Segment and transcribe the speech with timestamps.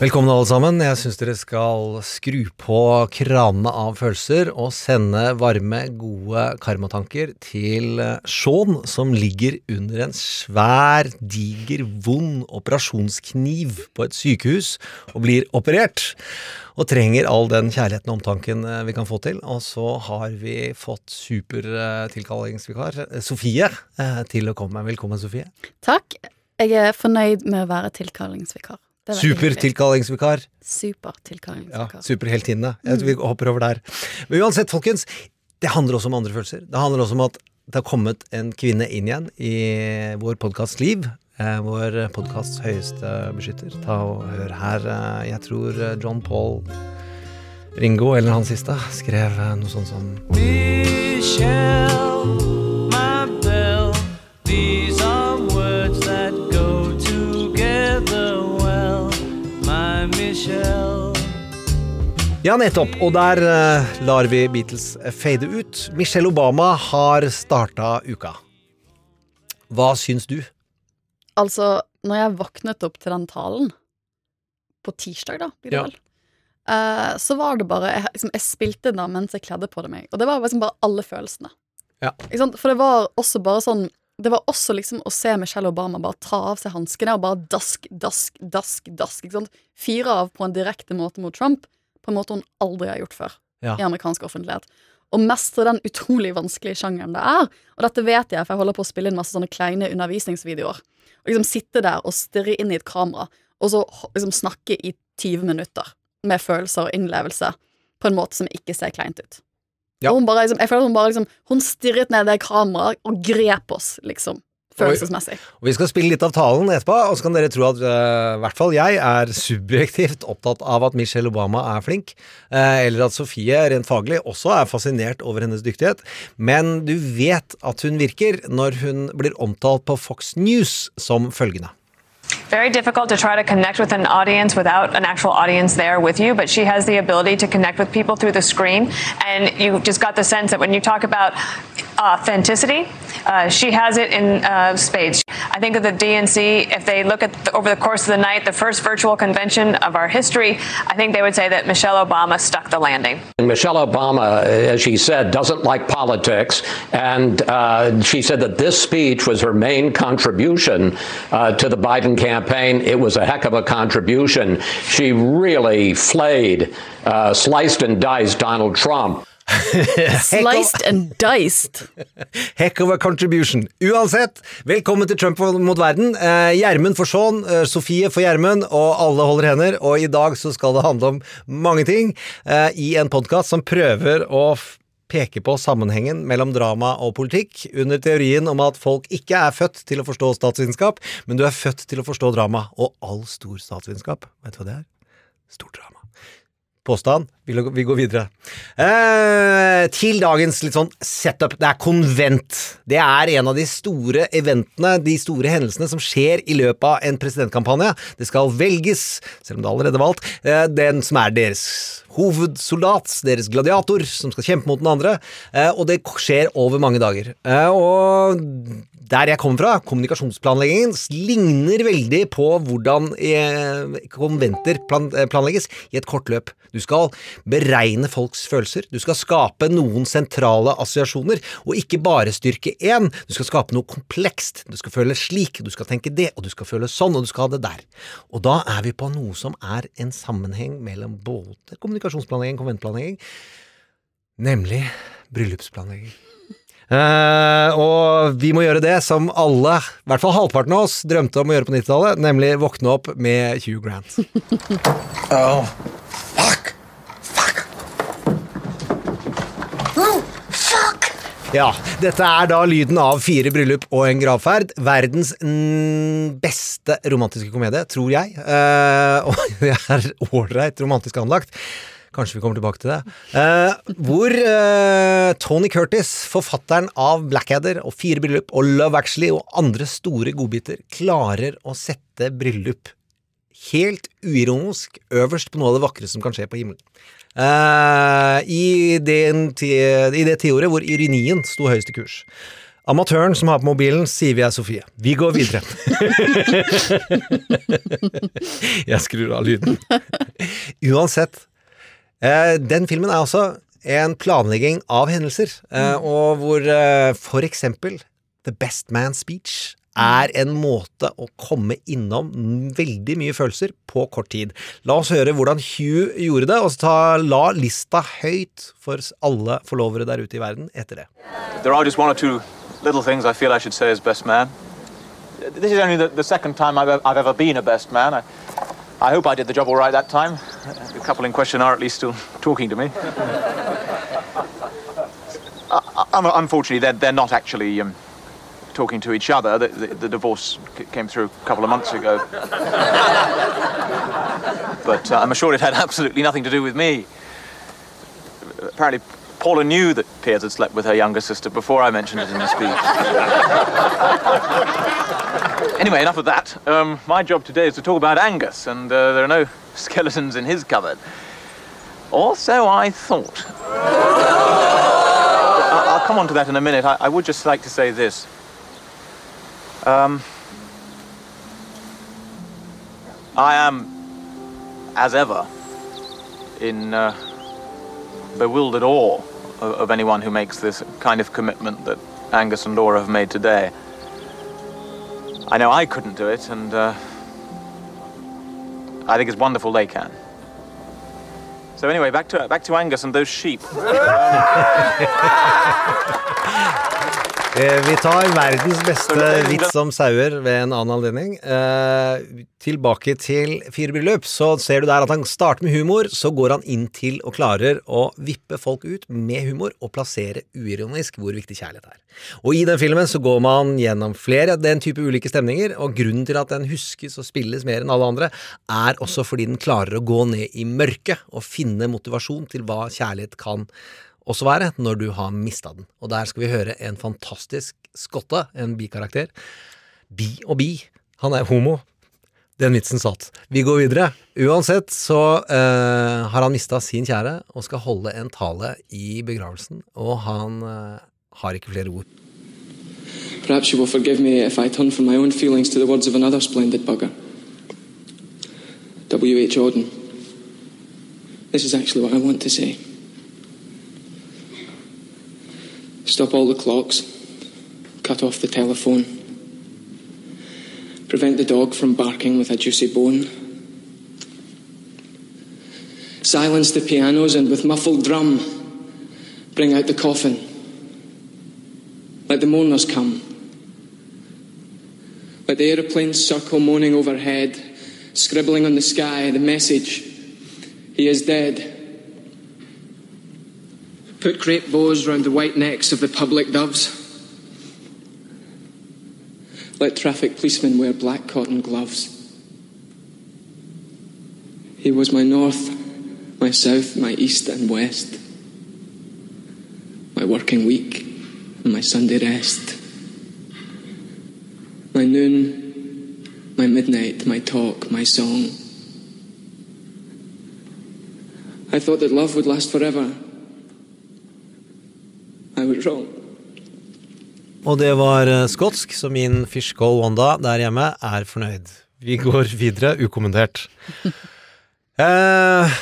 [0.00, 0.78] Velkommen alle sammen.
[0.80, 2.78] Jeg syns dere skal skru på
[3.12, 11.12] kranene av følelser og sende varme, gode karmatanker til Shaun, som ligger under en svær,
[11.20, 14.72] diger, vond operasjonskniv på et sykehus
[15.12, 16.14] og blir operert.
[16.80, 19.44] Og trenger all den kjærligheten og omtanken eh, vi kan få til.
[19.44, 23.68] Og så har vi fått supertilkallingsvikar eh, Sofie
[24.32, 24.80] til å komme.
[24.94, 25.50] Velkommen, Sofie.
[25.84, 26.22] Takk.
[26.56, 28.80] Jeg er fornøyd med å være tilkallingsvikar.
[29.08, 29.54] Er Super.
[29.54, 30.42] Supertilkallingsvikar.
[30.44, 32.02] Ja, Supertilkallingsvikar.
[32.04, 32.76] superheltinne.
[32.84, 33.80] Jeg vi hopper over der.
[34.28, 35.06] Men uansett, folkens,
[35.60, 36.60] det handler også om andre følelser.
[36.68, 37.38] Det handler også om at
[37.70, 39.54] det har kommet en kvinne inn igjen i
[40.20, 41.06] vår podkast Liv.
[41.40, 43.72] Eh, vår podkasts høyeste beskytter.
[43.86, 44.84] Ta og hør her.
[44.84, 46.60] Eh, jeg tror eh, John Paul
[47.80, 51.94] Ringo, eller han siste, skrev noe sånt som Michelle,
[52.90, 53.94] my belle,
[62.40, 62.94] Ja, nettopp.
[63.04, 65.82] Og der uh, lar vi Beatles fade ut.
[65.98, 68.32] Michelle Obama har starta uka.
[69.70, 70.38] Hva syns du?
[71.38, 73.68] Altså, når jeg våknet opp til den talen,
[74.80, 75.82] på tirsdag, da, blir det Ja.
[75.84, 75.96] vel,
[76.72, 79.84] uh, så var det bare jeg, liksom, jeg spilte den da mens jeg kledde på
[79.84, 81.50] det meg, og det var liksom bare alle følelsene.
[82.00, 82.14] Ja.
[82.56, 86.16] For det var også bare sånn Det var også liksom å se Michelle Obama bare
[86.20, 89.28] ta av seg hanskene og bare dask, dask, dask, dask.
[89.72, 91.64] Fyre av på en direkte måte mot Trump,
[92.10, 93.76] på en måte hun aldri har gjort før Ja.
[93.78, 94.64] i amerikansk offentlighet.
[95.12, 97.48] Og mestre den utrolig vanskelige sjangeren det er.
[97.76, 100.78] Og dette vet jeg, for jeg holder på å spille inn masse sånne kleine undervisningsvideoer.
[101.24, 103.26] Og liksom sitte der og stirre inn i et kamera,
[103.60, 103.82] og så
[104.14, 105.90] liksom snakke i 20 minutter
[106.24, 107.50] med følelser og innlevelse
[108.00, 109.40] på en måte som ikke ser kleint ut.
[110.00, 110.12] Ja.
[110.12, 112.96] Og hun bare liksom, jeg føler at hun bare liksom Hun stirret ned det kameraet
[113.04, 114.40] og grep oss, liksom.
[114.78, 115.36] Følelsesmessig.
[115.60, 117.86] Og Vi skal spille litt av talen etterpå, og så kan dere tro at i
[117.88, 122.14] uh, hvert fall jeg er subjektivt opptatt av at Michelle Obama er flink,
[122.54, 126.04] uh, eller at Sofie rent faglig også er fascinert over hennes dyktighet.
[126.38, 131.74] Men du vet at hun virker når hun blir omtalt på Fox News som følgende.
[132.34, 136.20] Very difficult to try to connect with an audience without an actual audience there with
[136.20, 138.90] you, but she has the ability to connect with people through the screen.
[139.24, 141.34] And you just got the sense that when you talk about
[141.98, 142.88] authenticity,
[143.26, 145.22] uh, she has it in uh, spades.
[145.28, 148.16] I think of the DNC, if they look at the, over the course of the
[148.16, 152.04] night, the first virtual convention of our history, I think they would say that Michelle
[152.04, 153.20] Obama stuck the landing.
[153.38, 156.62] And Michelle Obama, as she said, doesn't like politics.
[156.92, 160.96] And uh, she said that this speech was her main contribution
[161.30, 162.80] uh, to the Biden campaign.
[162.82, 164.60] It was a heck of a contribution.
[164.84, 169.26] She really flayed, uh, sliced and diced Donald Trump.
[170.22, 171.88] Sliced and diced.
[172.54, 173.66] Heck of a contribution.
[173.82, 176.14] Uansett, velkommen til Trump mot verden.
[176.14, 179.78] Eh, Gjermund for Sean, eh, Sofie for Gjermund, og alle holder hender.
[179.80, 182.14] Og i dag så skal det handle om mange ting
[182.46, 184.54] eh, i en podkast som prøver å
[185.10, 189.50] f- peke på sammenhengen mellom drama og politikk, under teorien om at folk ikke er
[189.52, 192.68] født til å forstå statsvitenskap, men du er født til å forstå drama.
[192.78, 194.84] Og all stor statsvitenskap, vet du hva det er?
[195.50, 195.99] Stort drama.
[196.90, 197.28] Påstand.
[197.46, 198.24] Vi går videre.
[198.78, 201.54] Eh, til dagens litt sånn setup.
[201.58, 202.58] Det er konvent.
[202.90, 207.06] Det er en av de store eventene, de store hendelsene som skjer i løpet av
[207.06, 207.92] en presidentkampanje.
[208.18, 209.04] Det skal velges,
[209.46, 211.64] selv om det er allerede valgt, eh, den som er deres
[212.16, 215.18] hovedsoldat, deres gladiator, som skal kjempe mot den andre.
[215.54, 217.34] Eh, og det skjer over mange dager.
[217.44, 218.42] Eh, og
[219.00, 226.08] der jeg kommer fra, kommunikasjonsplanleggingen, ligner veldig på hvordan eh, konventer eh, planlegges i et
[226.08, 226.52] kort løp.
[226.70, 227.08] Du skal
[227.48, 233.08] beregne folks følelser, du skal skape noen sentrale assosiasjoner, og ikke bare styrke én.
[233.26, 234.64] Du skal skape noe komplekst.
[234.70, 237.30] Du skal føle slik, du skal tenke det, og du skal føle sånn, og du
[237.32, 237.84] skal ha det der.
[238.30, 243.16] Og da er vi på noe som er en sammenheng mellom både kommunikasjonsplanlegging og konventplanlegging,
[244.40, 244.84] nemlig
[245.34, 246.12] bryllupsplanlegging.
[246.90, 251.38] Eh, og vi må gjøre det som alle, i hvert fall halvparten av oss, drømte
[251.38, 254.18] om å gjøre på 90-tallet, nemlig våkne opp med Hugh Grant.
[255.30, 255.62] Oh,
[256.34, 256.72] fuck!
[257.22, 257.60] Fuck!
[259.94, 260.18] Oh,
[260.50, 261.06] fuck!
[261.54, 261.68] Ja,
[262.02, 264.74] dette er da lyden av fire bryllup og en gravferd.
[264.82, 265.30] Verdens
[266.42, 268.34] beste romantiske komedie, tror jeg.
[268.42, 271.54] Eh, og det er ålreit romantisk anlagt.
[272.10, 273.00] Kanskje vi kommer tilbake til det.
[273.38, 279.44] Eh, hvor eh, Tony Curtis, forfatteren av Blackadder og Fire bryllup og Love Actually og
[279.58, 282.90] andre store godbiter, klarer å sette bryllup
[283.70, 286.80] helt uironisk øverst på noe av det vakreste som kan skje på himmelen.
[287.38, 292.24] Eh, i, den I det tiåret hvor ironien sto høyest i kurs.
[292.90, 294.82] Amatøren som har på mobilen, sier vi er Sofie.
[294.98, 295.62] Vi går videre.
[298.90, 299.78] Jeg skrur av lyden.
[300.90, 301.44] Uansett.
[302.20, 303.44] Eh, den filmen er altså
[303.80, 306.04] en planlegging av hendelser, mm.
[306.04, 307.96] og hvor eh, for eksempel
[308.44, 312.28] The Best Man Speech er en måte å komme innom
[312.76, 314.52] veldig mye følelser på kort tid.
[314.84, 316.94] La oss høre hvordan Hugh gjorde det, og så ta,
[317.24, 321.08] la lista høyt for alle forlovere der ute i verden etter det.
[321.64, 322.40] There are just one or two
[322.84, 324.48] little things I feel I should say as best man.
[325.56, 328.12] This is only the, the second time I've, I've ever been a best man.
[328.14, 328.22] I,
[329.00, 330.38] I hope I did the job all right that time.
[330.64, 332.90] The couple in question are at least still talking to me.
[336.12, 337.94] Uh, unfortunately, they're, they're not actually um,
[338.74, 339.56] talking to each other.
[339.56, 342.18] The, the, the divorce c- came through a couple of months ago.
[344.84, 347.06] but uh, I'm assured it had absolutely nothing to do with me.
[348.60, 349.00] Apparently,
[349.38, 352.38] Paula knew that Piers had slept with her younger sister before I mentioned it in
[352.38, 352.66] the speech.
[355.80, 356.56] anyway, enough of that.
[356.66, 360.36] Um, my job today is to talk about Angus, and uh, there are no skeletons
[360.36, 360.98] in his cupboard.
[362.10, 363.44] Or so I thought.
[363.66, 364.26] I-
[365.86, 366.84] I'll come on to that in a minute.
[366.84, 368.26] I, I would just like to say this.
[369.86, 370.22] Um,
[373.36, 375.46] I am, as ever,
[376.60, 377.14] in uh,
[378.38, 379.16] bewildered awe
[379.60, 381.98] of, of anyone who makes this kind of commitment that
[382.32, 383.70] Angus and Laura have made today.
[385.48, 386.94] I know I couldn't do it, and uh,
[389.06, 390.10] I think it's wonderful they can.
[391.76, 393.60] So anyway, back to back to Angus and those sheep.
[397.58, 401.32] Eh, Vi tar verdens beste vits om sauer ved en annen anledning.
[401.42, 404.22] Eh, tilbake til firebryllup.
[404.22, 407.34] så ser du der at han starter med humor, så går han inn til og
[407.34, 411.98] klarer å vippe folk ut med humor og plassere uironisk hvor viktig kjærlighet er.
[412.44, 415.96] Og i den filmen så går man gjennom flere av den type ulike stemninger, og
[415.96, 418.30] grunnen til at den huskes og spilles mer enn alle andre,
[418.70, 422.86] er også fordi den klarer å gå ned i mørket og finne motivasjon til hva
[422.86, 423.66] kjærlighet kan
[424.26, 425.86] også være når du har mista den.
[426.00, 429.30] Og der skal vi høre en fantastisk skotte, en bikarakter.
[430.10, 430.74] Bi og bi.
[431.22, 431.78] Han er homo.
[432.60, 433.30] Den vitsen satt.
[433.48, 434.10] Vi går videre.
[434.36, 439.80] Uansett så eh, har han mista sin kjære og skal holde en tale i begravelsen,
[439.96, 440.98] og han eh,
[441.40, 442.04] har ikke flere ord.
[443.46, 446.06] Perhaps you will forgive me if I turn from my own feelings to the words
[446.06, 447.08] of another splendid bugger.
[449.10, 449.56] W.H.
[449.56, 449.88] Auden.
[451.50, 452.89] This is actually what I want to say.
[456.10, 457.02] Stop all the clocks.
[458.02, 459.04] Cut off the telephone.
[461.08, 463.30] Prevent the dog from barking with a juicy bone.
[466.22, 468.40] Silence the pianos and with muffled drum
[469.54, 470.36] bring out the coffin.
[472.28, 473.22] Let the mourners come.
[475.46, 477.62] Let the aeroplanes circle moaning overhead,
[478.14, 480.02] scribbling on the sky the message
[480.96, 481.69] He is dead.
[484.20, 486.96] Put crepe bows round the white necks of the public doves.
[489.78, 492.16] Let traffic policemen wear black cotton gloves.
[494.76, 495.70] He was my north,
[496.38, 498.18] my south, my east and west,
[500.14, 501.00] my working week
[501.64, 502.78] and my Sunday rest,
[504.94, 508.50] my noon, my midnight, my talk, my song.
[511.72, 513.14] I thought that love would last forever.
[515.60, 516.06] I was wrong.
[517.68, 521.68] Og det var eh, skotsk, så min fishcall Wanda der hjemme er fornøyd.
[522.00, 523.66] Vi går videre ukommentert.
[525.00, 525.76] Eh,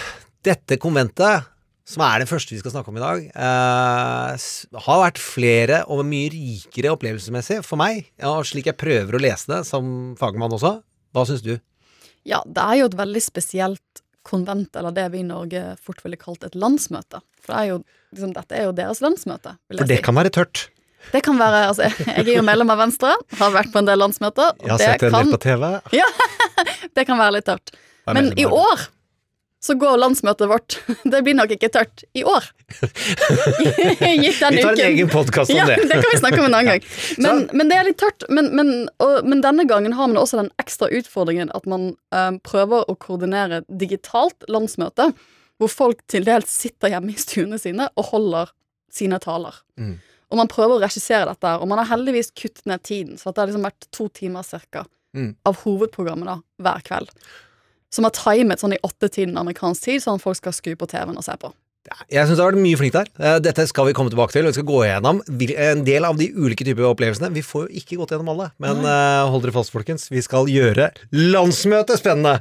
[0.47, 1.49] dette konventet,
[1.83, 4.45] som er det første vi skal snakke om i dag, eh,
[4.85, 9.51] har vært flere og mye rikere opplevelsesmessig for meg, ja, slik jeg prøver å lese
[9.51, 10.77] det som fagmann også.
[11.11, 11.57] Hva syns du?
[12.31, 16.19] Ja, det er jo et veldig spesielt konvent, eller det vi i Norge fort ville
[16.21, 17.23] kalt et landsmøte.
[17.43, 17.79] For det er jo,
[18.15, 20.05] liksom, dette er jo deres landsmøte, For det si.
[20.05, 20.67] kan være tørt.
[21.13, 24.01] Det kan være, altså, Jeg er jo medlem av Venstre, har vært på en del
[24.03, 24.57] landsmøter.
[24.61, 25.69] Jeg har det sett det, del på TV.
[25.97, 26.09] Ja,
[26.99, 27.73] Det kan være litt tørt.
[28.13, 28.89] Men i år
[29.61, 30.77] så går landsmøtet vårt
[31.13, 32.45] Det blir nok ikke tørt i år.
[34.01, 34.83] Vi tar en uken.
[34.87, 35.77] egen podcast om ja, det.
[35.89, 36.85] Det kan vi snakke om en annen gang.
[37.19, 38.27] Men, men det er litt tørt.
[38.31, 38.71] Men, men,
[39.03, 42.95] og, men denne gangen har man også den ekstra utfordringen at man eh, prøver å
[43.03, 45.11] koordinere digitalt landsmøte,
[45.59, 48.53] hvor folk til dels sitter hjemme i stuene sine og holder
[48.95, 49.59] sine taler.
[49.81, 49.97] Mm.
[50.29, 53.43] Og man prøver å regissere dette, og man har heldigvis kuttet ned tiden, så det
[53.43, 54.87] har liksom vært to timer cirka
[55.17, 55.31] Mm.
[55.49, 57.09] av hovedprogrammet da, hver kveld.
[57.91, 61.17] Som har timet sånn i åttetiden amerikansk tid, sånn at folk skal skru på TV-en
[61.19, 61.53] og se på.
[62.09, 63.09] Jeg syns det har vært mye flink der.
[63.17, 64.45] Eh, Dette skal vi komme tilbake til.
[64.45, 67.31] og Vi skal gå gjennom en del av de ulike typer opplevelsene.
[67.33, 70.09] Vi får jo ikke gått gjennom alle, men eh, hold dere fast, folkens.
[70.13, 72.37] Vi skal gjøre landsmøtet spennende!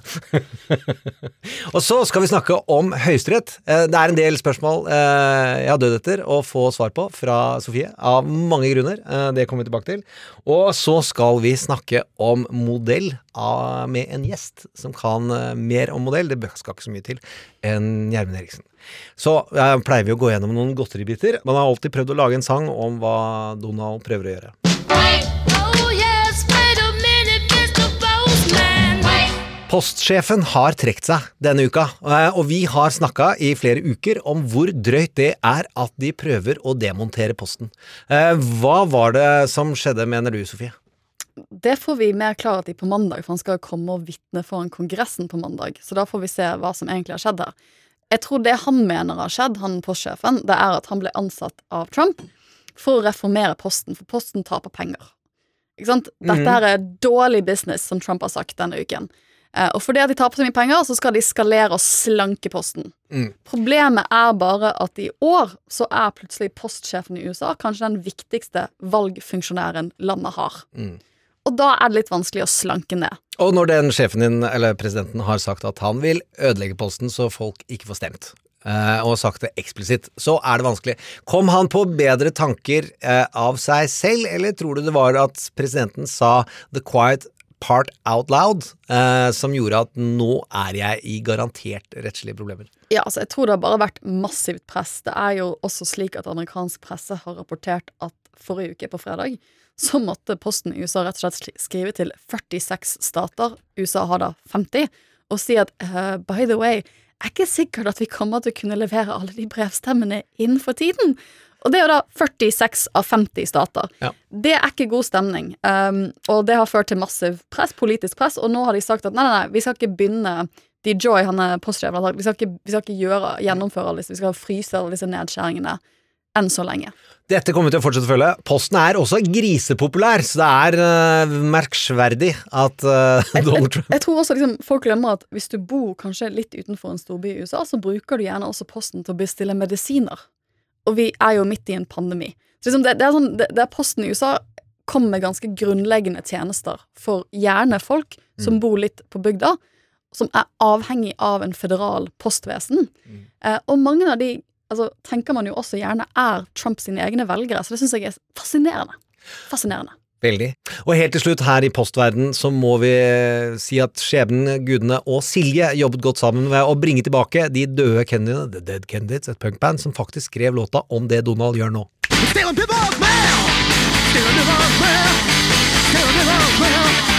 [1.75, 3.57] og så skal vi snakke om Høyesterett.
[3.67, 7.37] Eh, Det er en del spørsmål jeg har dødd etter å få svar på fra
[7.63, 8.99] Sofie, av mange grunner.
[9.35, 10.03] Det kommer vi tilbake til.
[10.47, 15.93] Og så skal vi snakke om modell av, med en gjest som kan eh, mer
[15.93, 16.33] om modell.
[16.33, 17.21] Det skal ikke så mye til
[17.65, 18.65] enn Gjermund Eriksen.
[19.19, 21.41] Så jeg pleier vi å gå gjennom noen godteribiter.
[21.47, 23.17] Man har alltid prøvd å lage en sang om hva
[23.59, 24.57] Donald prøver å gjøre.
[29.67, 34.45] Postsjefen har trukket seg denne uka, eh, og vi har snakka i flere uker om
[34.47, 37.67] hvor drøyt det er at de prøver å demontere Posten.
[38.07, 40.71] Eh, Hva var det som skjedde, mener du, Sofie?
[41.49, 44.71] Det får vi mer klarhet i på mandag, for han skal komme og vitne foran
[44.73, 45.79] Kongressen på mandag.
[45.83, 47.53] Så da får vi se hva som egentlig har skjedd her.
[48.13, 51.59] Jeg tror det han mener har skjedd, han postsjefen, det er at han ble ansatt
[51.75, 52.23] av Trump
[52.77, 55.13] for å reformere Posten, for Posten taper penger.
[55.77, 56.11] Ikke sant?
[56.23, 59.09] Dette her er dårlig business, som Trump har sagt denne uken.
[59.57, 62.91] Eh, og fordi de taper så mye penger, så skal de skalere og slanke Posten.
[63.13, 63.29] Mm.
[63.47, 68.67] Problemet er bare at i år så er plutselig postsjefen i USA kanskje den viktigste
[68.95, 70.63] valgfunksjonæren landet har.
[70.77, 70.97] Mm.
[71.47, 73.13] Og da er det litt vanskelig å slanke ned.
[73.43, 77.29] Og når den sjefen din, eller presidenten, har sagt at han vil ødelegge Posten så
[77.31, 78.29] folk ikke får stemt,
[78.65, 80.97] eh, og sagt det eksplisitt, så er det vanskelig.
[81.29, 85.49] Kom han på bedre tanker eh, av seg selv, eller tror du det var at
[85.55, 86.41] presidenten sa
[86.75, 87.29] the quiet
[87.63, 92.67] part out loud, eh, som gjorde at nå er jeg i garantert rettslige problemer?
[92.91, 94.99] Ja, altså jeg tror det har bare vært massivt press.
[95.05, 99.39] Det er jo også slik at amerikansk presse har rapportert at forrige uke på fredag
[99.81, 104.31] så måtte Posten i USA rett og slett skrive til 46 stater, USA har da
[104.53, 104.87] 50,
[105.29, 106.81] og si at uh, by the way,
[107.21, 111.15] er ikke sikkert at vi kommer til å kunne levere alle de brevstemmene innenfor tiden.
[111.65, 113.91] Og det er jo da 46 av 50 stater.
[114.01, 114.11] Ja.
[114.29, 118.37] Det er ikke god stemning, um, og det har ført til massiv press, politisk press,
[118.41, 120.39] og nå har de sagt at nei, nei, nei, vi skal ikke begynne
[120.85, 124.37] de Joy, han er postsjef, vi vi skal ikke gjøre, gjennomføre alle disse, vi skal
[124.37, 125.77] fryse alle disse nedskjæringene
[126.37, 126.93] enn så lenge.
[127.27, 128.29] Dette kommer vi til å fortsette å følge.
[128.47, 134.21] Posten er også grisepopulær, så det er uh, merksverdig at uh, Donald Trump Jeg tror
[134.21, 137.65] også liksom, folk glemmer at hvis du bor kanskje litt utenfor en storby i USA,
[137.67, 140.23] så bruker du gjerne også posten til å bestille medisiner.
[140.87, 142.31] Og vi er jo midt i en pandemi.
[142.63, 144.37] Så liksom det, det, er sånn, det, det er Posten i USA
[144.87, 149.57] kommer med ganske grunnleggende tjenester for gjerne folk som bor litt på bygda,
[150.15, 152.87] som er avhengig av en føderal postvesen.
[153.43, 154.37] Eh, og mange av de
[154.71, 158.09] altså, tenker man jo også gjerne er Trump sine egne velgere, så det syns jeg
[158.09, 158.97] er fascinerende.
[159.51, 159.95] Fascinerende.
[160.23, 160.47] Veldig.
[160.87, 164.97] Og helt til slutt, her i postverden så må vi eh, si at skjebnen, gudene
[165.05, 169.29] og Silje jobbet godt sammen ved å bringe tilbake de døde Kennedyene, The Dead Kennedys,
[169.29, 171.85] et punkband som faktisk skrev låta om det Donald gjør nå.
[176.97, 177.16] Eh,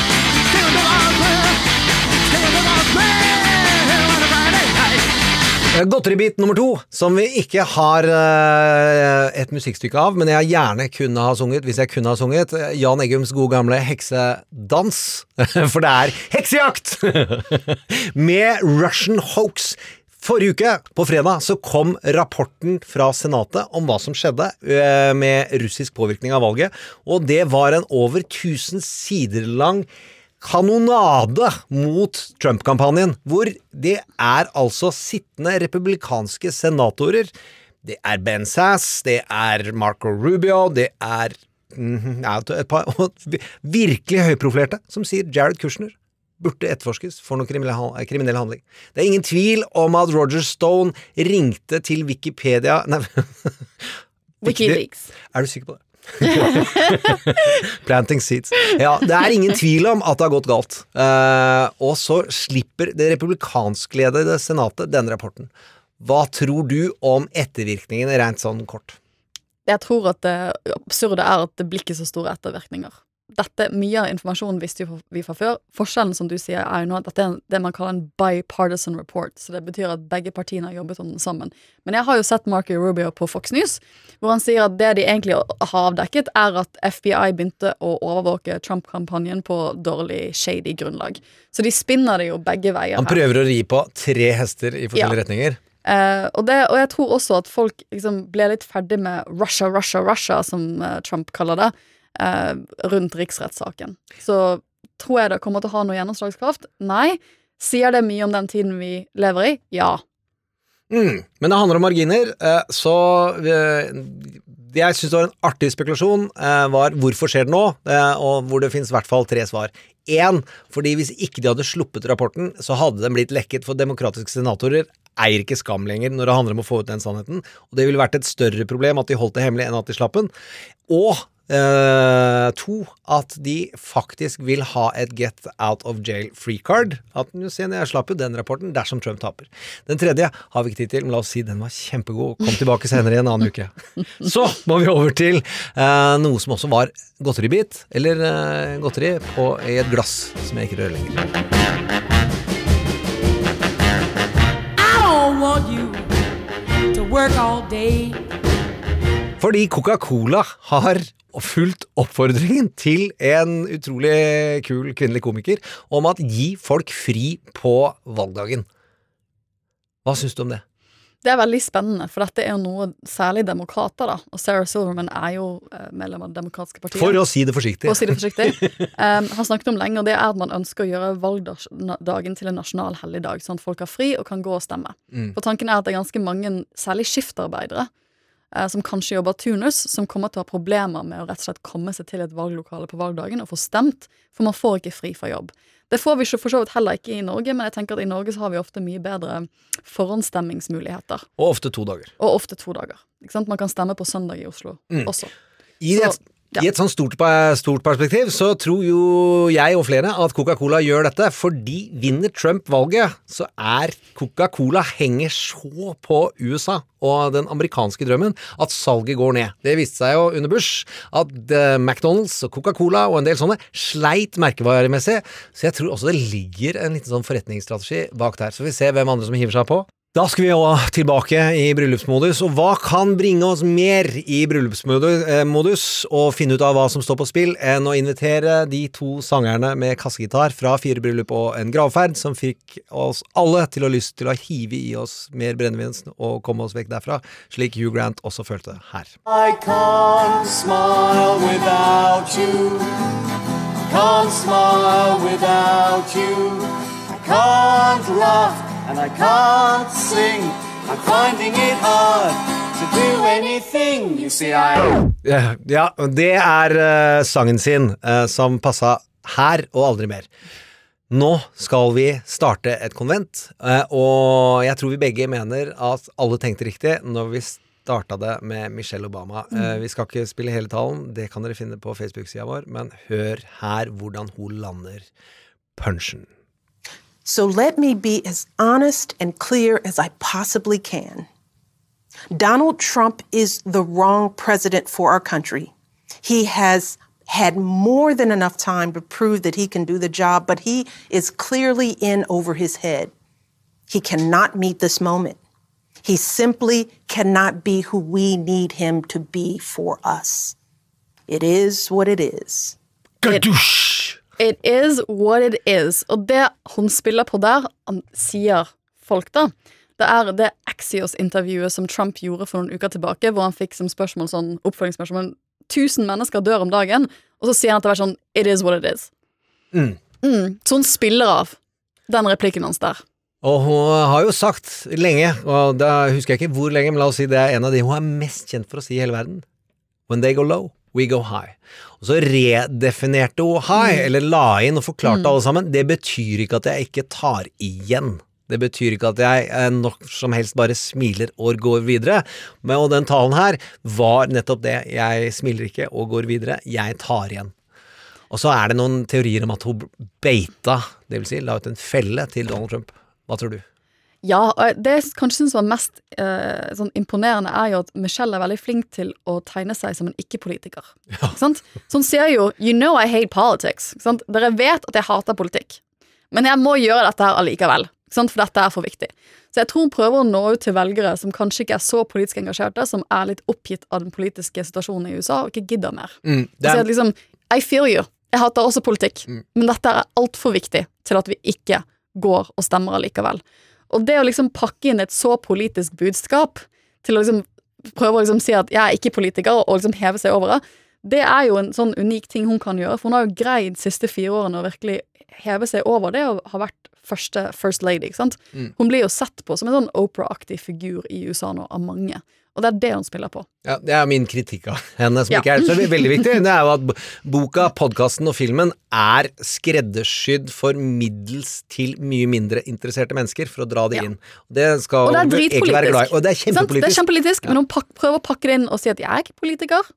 [5.86, 11.22] Godteribit nummer to, som vi ikke har eh, et musikkstykke av, men jeg gjerne kunne
[11.22, 12.50] ha sunget hvis jeg kunne ha sunget.
[12.56, 14.98] eh, Jan Eggums gode gamle heksedans.
[15.70, 16.96] For det er heksejakt!
[18.28, 19.76] Med Russian Hoax.
[20.18, 25.54] Forrige uke, på fredag, så kom rapporten fra Senatet om hva som skjedde eh, med
[25.62, 26.74] russisk påvirkning av valget,
[27.06, 29.84] og det var en over 1000 sider lang
[30.44, 37.30] kanonade mot Trump-kampanjen, hvor det er altså sittende republikanske senatorer.
[37.86, 41.34] Det er Ben Sass, det er Marco Rubio, det er
[41.76, 42.88] ja, et par
[43.78, 45.92] virkelig høyprofilerte som sier Jared Kushner
[46.42, 48.62] burde etterforskes for noe kriminell kriminell handling.
[48.94, 53.02] Det er ingen tvil om at Roger Stone ringte til Wikipedia Nei,
[54.46, 55.08] Wikileaks.
[55.34, 55.87] er du sikker på det?
[57.88, 58.52] Planting seeds.
[58.80, 60.78] Ja, det er ingen tvil om at det har gått galt.
[60.96, 65.50] Uh, og så slipper det republikanskledede senatet denne rapporten.
[65.98, 68.98] Hva tror du om ettervirkningene, rent sånn kort?
[69.68, 70.36] Jeg tror at det
[70.78, 72.94] absurde er at det blir ikke så store ettervirkninger.
[73.36, 75.58] Dette, Mye av informasjonen visste jo vi fra før.
[75.76, 78.96] Forskjellen som du sier er jo nå at dette er det man kaller en bipartisan
[78.96, 79.34] report.
[79.36, 81.52] Så det betyr at begge partiene har jobbet om den sammen.
[81.84, 83.76] Men jeg har jo sett Marky Rubio på Fox News,
[84.22, 88.56] hvor han sier at det de egentlig har avdekket, er at FBI begynte å overvåke
[88.64, 91.20] Trump-kampanjen på dårlig, shady grunnlag.
[91.52, 92.96] Så de spinner det jo begge veier.
[92.96, 93.12] Han her.
[93.12, 95.22] prøver å ri på tre hester i forskjellige Ja.
[95.22, 95.60] retninger.
[95.88, 99.70] Uh, og, det, og jeg tror også at folk liksom ble litt ferdig med Russia,
[99.72, 101.68] Russia, Russia, som eh, Trump kaller det,
[102.18, 102.54] eh,
[102.92, 103.96] rundt riksrettssaken.
[104.22, 104.60] Så
[105.02, 106.68] tror jeg det kommer til å ha noe gjennomslagskraft?
[106.82, 107.18] Nei.
[107.62, 109.54] Sier det mye om den tiden vi lever i?
[109.74, 109.96] Ja.
[110.92, 111.24] Mm.
[111.40, 112.94] Men det handler om marginer, eh, så
[114.68, 118.48] det jeg syns var en artig spekulasjon, eh, var hvorfor skjer det nå, eh, og
[118.48, 119.72] hvor det finnes i hvert fall tre svar.
[120.08, 120.40] Én,
[120.72, 124.86] fordi hvis ikke de hadde sluppet rapporten, så hadde den blitt lekket, for demokratiske senatorer
[125.18, 127.88] eier ikke skam lenger når det handler om å få ut den sannheten, og det
[127.88, 130.30] ville vært et større problem at de holdt det hemmelig enn at de slapp den.
[130.94, 136.98] Og eh, to, at de faktisk vil ha et get out of jail free card.
[137.18, 139.48] At jo, se, jeg slapp jo den rapporten dersom Trump taper.
[139.88, 142.38] Den tredje har vi ikke tid til, men la oss si den var kjempegod.
[142.40, 143.68] Kom tilbake senere i en annen uke.
[144.34, 146.92] Så må vi over til uh, noe som også var
[147.24, 151.12] godteribit, eller uh, godteri på, i et glass, som jeg ikke rører lenger.
[154.78, 155.88] I don't want you
[156.94, 158.12] to work all day.
[159.38, 160.98] Fordi Coca-Cola har
[161.44, 164.14] fulgt oppfordringen til en utrolig
[164.66, 165.62] kul kvinnelig komiker
[165.94, 168.64] om at gi folk fri på valgdagen.
[170.06, 170.62] Hva syns du om det?
[171.18, 174.14] Det er veldig spennende, for dette er jo noe særlig demokrater, da.
[174.30, 177.00] Og Sarah Silverman er jo eh, medlem av Det demokratiske partiet.
[177.02, 177.88] For å si det forsiktig.
[177.88, 178.48] For å si det forsiktig.
[178.98, 182.50] Um, han snakket om lenge, og det er at man ønsker å gjøre valgdagen til
[182.50, 184.90] en nasjonal helligdag, sånn at folk har fri og kan gå og stemme.
[185.14, 185.30] Mm.
[185.36, 187.86] For tanken er at det er ganske mange, særlig skiftarbeidere,
[188.68, 191.62] som kanskje jobber turnus, som kommer til å ha problemer med å rett og slett
[191.62, 195.14] komme seg til et valglokale på valgdagen og få stemt, for man får ikke fri
[195.14, 195.52] fra jobb.
[195.88, 198.08] Det får vi for så vidt heller ikke i Norge, men jeg tenker at i
[198.08, 199.48] Norge så har vi ofte mye bedre
[199.88, 201.22] forhåndsstemmingsmuligheter.
[201.38, 202.10] Og ofte to dager.
[202.20, 202.98] Og ofte to dager.
[203.24, 203.48] Ikke sant?
[203.48, 205.04] Man kan stemme på søndag i Oslo Mm.
[205.06, 205.28] også.
[205.80, 207.12] I Så- et, I et sånn stort,
[207.60, 209.00] stort perspektiv så tror jo
[209.52, 215.32] jeg og flere at Coca-Cola gjør dette fordi vinner Trump valget, så er Coca-Cola henger
[215.34, 219.58] så på USA og den amerikanske drømmen at salget går ned.
[219.60, 223.60] Det viste seg jo under Bush at eh, McDonald's og Coca-Cola og en del sånne
[223.76, 225.20] sleit merkevaremessig,
[225.52, 228.56] så jeg tror også det ligger en liten sånn forretningsstrategi bak der.
[228.56, 229.82] Så vi ser hvem andre som hiver seg på.
[230.18, 235.12] Da skal vi jo tilbake i bryllupsmodus, og hva kan bringe oss mer i bryllupsmodus
[235.30, 239.20] eh, og finne ut av hva som står på spill, enn å invitere de to
[239.22, 243.92] sangerne med kassegitar fra Fire bryllup og en gravferd, som fikk oss alle til å
[243.94, 247.20] lyst til å hive i oss mer brennevin og komme oss vekk derfra,
[247.54, 249.06] slik Hugh Grant også følte her.
[249.22, 252.74] I can't smile without you.
[253.94, 256.58] Can't smile without you.
[257.06, 260.42] I can't laugh and I can't sing.
[260.88, 262.32] I'm finding it hard
[262.80, 264.18] to do anything.
[264.18, 264.78] You see, I.
[265.24, 268.96] Eh, Ja, det er uh, sangen sin uh, som passa
[269.36, 270.24] her og aldri mer.
[271.12, 276.38] Nå skal vi starte et konvent, uh, og jeg tror vi begge mener at alle
[276.40, 279.46] tenkte riktig når vi starta det med Michelle Obama.
[279.48, 282.90] Eh, Vi skal ikke spille hele talen, det kan dere finne på Facebook-sida vår, men
[283.08, 285.00] hør her hvordan hun lander
[285.80, 286.26] punchen.
[287.28, 291.28] So let me be as honest and clear as I possibly can.
[292.34, 295.74] Donald Trump is the wrong president for our country.
[296.22, 300.46] He has had more than enough time to prove that he can do the job,
[300.46, 303.12] but he is clearly in over his head.
[303.90, 305.36] He cannot meet this moment.
[306.02, 310.56] He simply cannot be who we need him to be for us.
[311.26, 312.78] It is what it is.
[314.38, 316.04] It is what it is.
[316.08, 316.46] Og det
[316.76, 318.70] hun spiller på der, han sier
[319.02, 319.48] folk, da,
[319.98, 323.90] det er det Axios-intervjuet som Trump gjorde for noen uker tilbake, hvor han fikk som
[323.90, 325.34] spørsmål sånn oppfølgingsspørsmål
[325.68, 327.10] Tusen mennesker dør om dagen,
[327.42, 329.10] og så sier han at det er sånn It is what it is.
[329.76, 329.98] Mm.
[330.24, 330.54] Mm.
[330.64, 331.52] Så hun spiller av
[332.08, 332.96] den replikken hans der.
[333.44, 337.10] Og hun har jo sagt lenge, og da husker jeg ikke hvor lenge, men la
[337.10, 339.02] oss si det er en av de hun er mest kjent for å si i
[339.02, 339.42] hele verden.
[340.08, 341.54] When they go low, we go high.
[341.98, 345.26] Og så redefinerte hun high, eller la inn og forklarte Mm.
[345.32, 345.70] alle sammen.
[345.72, 348.20] Det betyr ikke at jeg ikke tar igjen.
[348.48, 352.22] Det betyr ikke at jeg eh, nok som helst bare smiler og går videre.
[352.62, 354.86] Men, og den talen her var nettopp det.
[354.94, 357.52] Jeg smiler ikke og går videre, jeg tar igjen.
[358.30, 359.82] Og så er det noen teorier om at hun
[360.22, 362.92] beita, det vil si la ut en felle til Donald Trump.
[363.28, 363.60] Hva tror du?
[364.26, 368.34] Ja, og det jeg kanskje syns var mest eh, sånn imponerende, er jo at Michelle
[368.34, 370.82] er veldig flink til å tegne seg som en ikke-politiker.
[371.12, 371.62] Ikke sant?
[371.86, 373.92] Så hun sier jo 'You know I hate politics'.
[373.94, 374.24] Ikke sant?
[374.28, 375.78] Dere vet at jeg hater politikk,
[376.32, 377.86] men jeg må gjøre dette her allikevel.
[378.08, 378.32] Ikke sant?
[378.32, 379.08] For dette er for viktig.
[379.54, 382.02] Så jeg tror hun prøver å nå ut til velgere som kanskje ikke er så
[382.04, 385.92] politisk engasjerte, som er litt oppgitt av den politiske situasjonen i USA og ikke gidder
[385.94, 386.10] mer.
[386.24, 387.14] Mm, Og sier at liksom
[387.54, 388.02] I fear you.
[388.32, 389.22] Jeg hater også politikk,
[389.54, 391.82] men dette er altfor viktig til at vi ikke
[392.20, 393.40] går og stemmer allikevel.
[393.94, 396.60] Og det å liksom pakke inn et så politisk budskap
[397.06, 397.44] til å liksom
[397.96, 400.60] prøve å liksom si at jeg er ikke politiker, og liksom heve seg over det,
[401.08, 402.98] det er jo en sånn unik ting hun kan gjøre.
[402.98, 405.00] For hun har jo greid de siste fire årene å virkelig
[405.44, 408.08] heve seg over det og har vært første First Lady.
[408.08, 408.36] ikke sant?
[408.52, 408.72] Mm.
[408.80, 412.20] Hun blir jo sett på som en sånn Opera-aktig figur i USA nå av mange.
[412.58, 413.44] Og det er det hun spiller på.
[413.68, 415.40] Ja, det er min kritikk av henne, som Ja.
[415.42, 416.32] ikke er så veldig viktig.
[416.42, 422.62] Det er jo at boka, podkasten og filmen er skreddersydd for middels til mye mindre
[422.70, 424.16] interesserte mennesker for å dra det inn.
[424.50, 426.08] Det skal Og det er egentlig være glad i.
[426.08, 426.14] dritpolitisk.
[426.18, 426.82] Og det er kjempepolitisk.
[426.82, 427.44] Det er kjempepolitisk.
[427.44, 427.48] ja.
[427.52, 429.92] men hun prøver å pakke det inn og si at jeg er ikke politiker.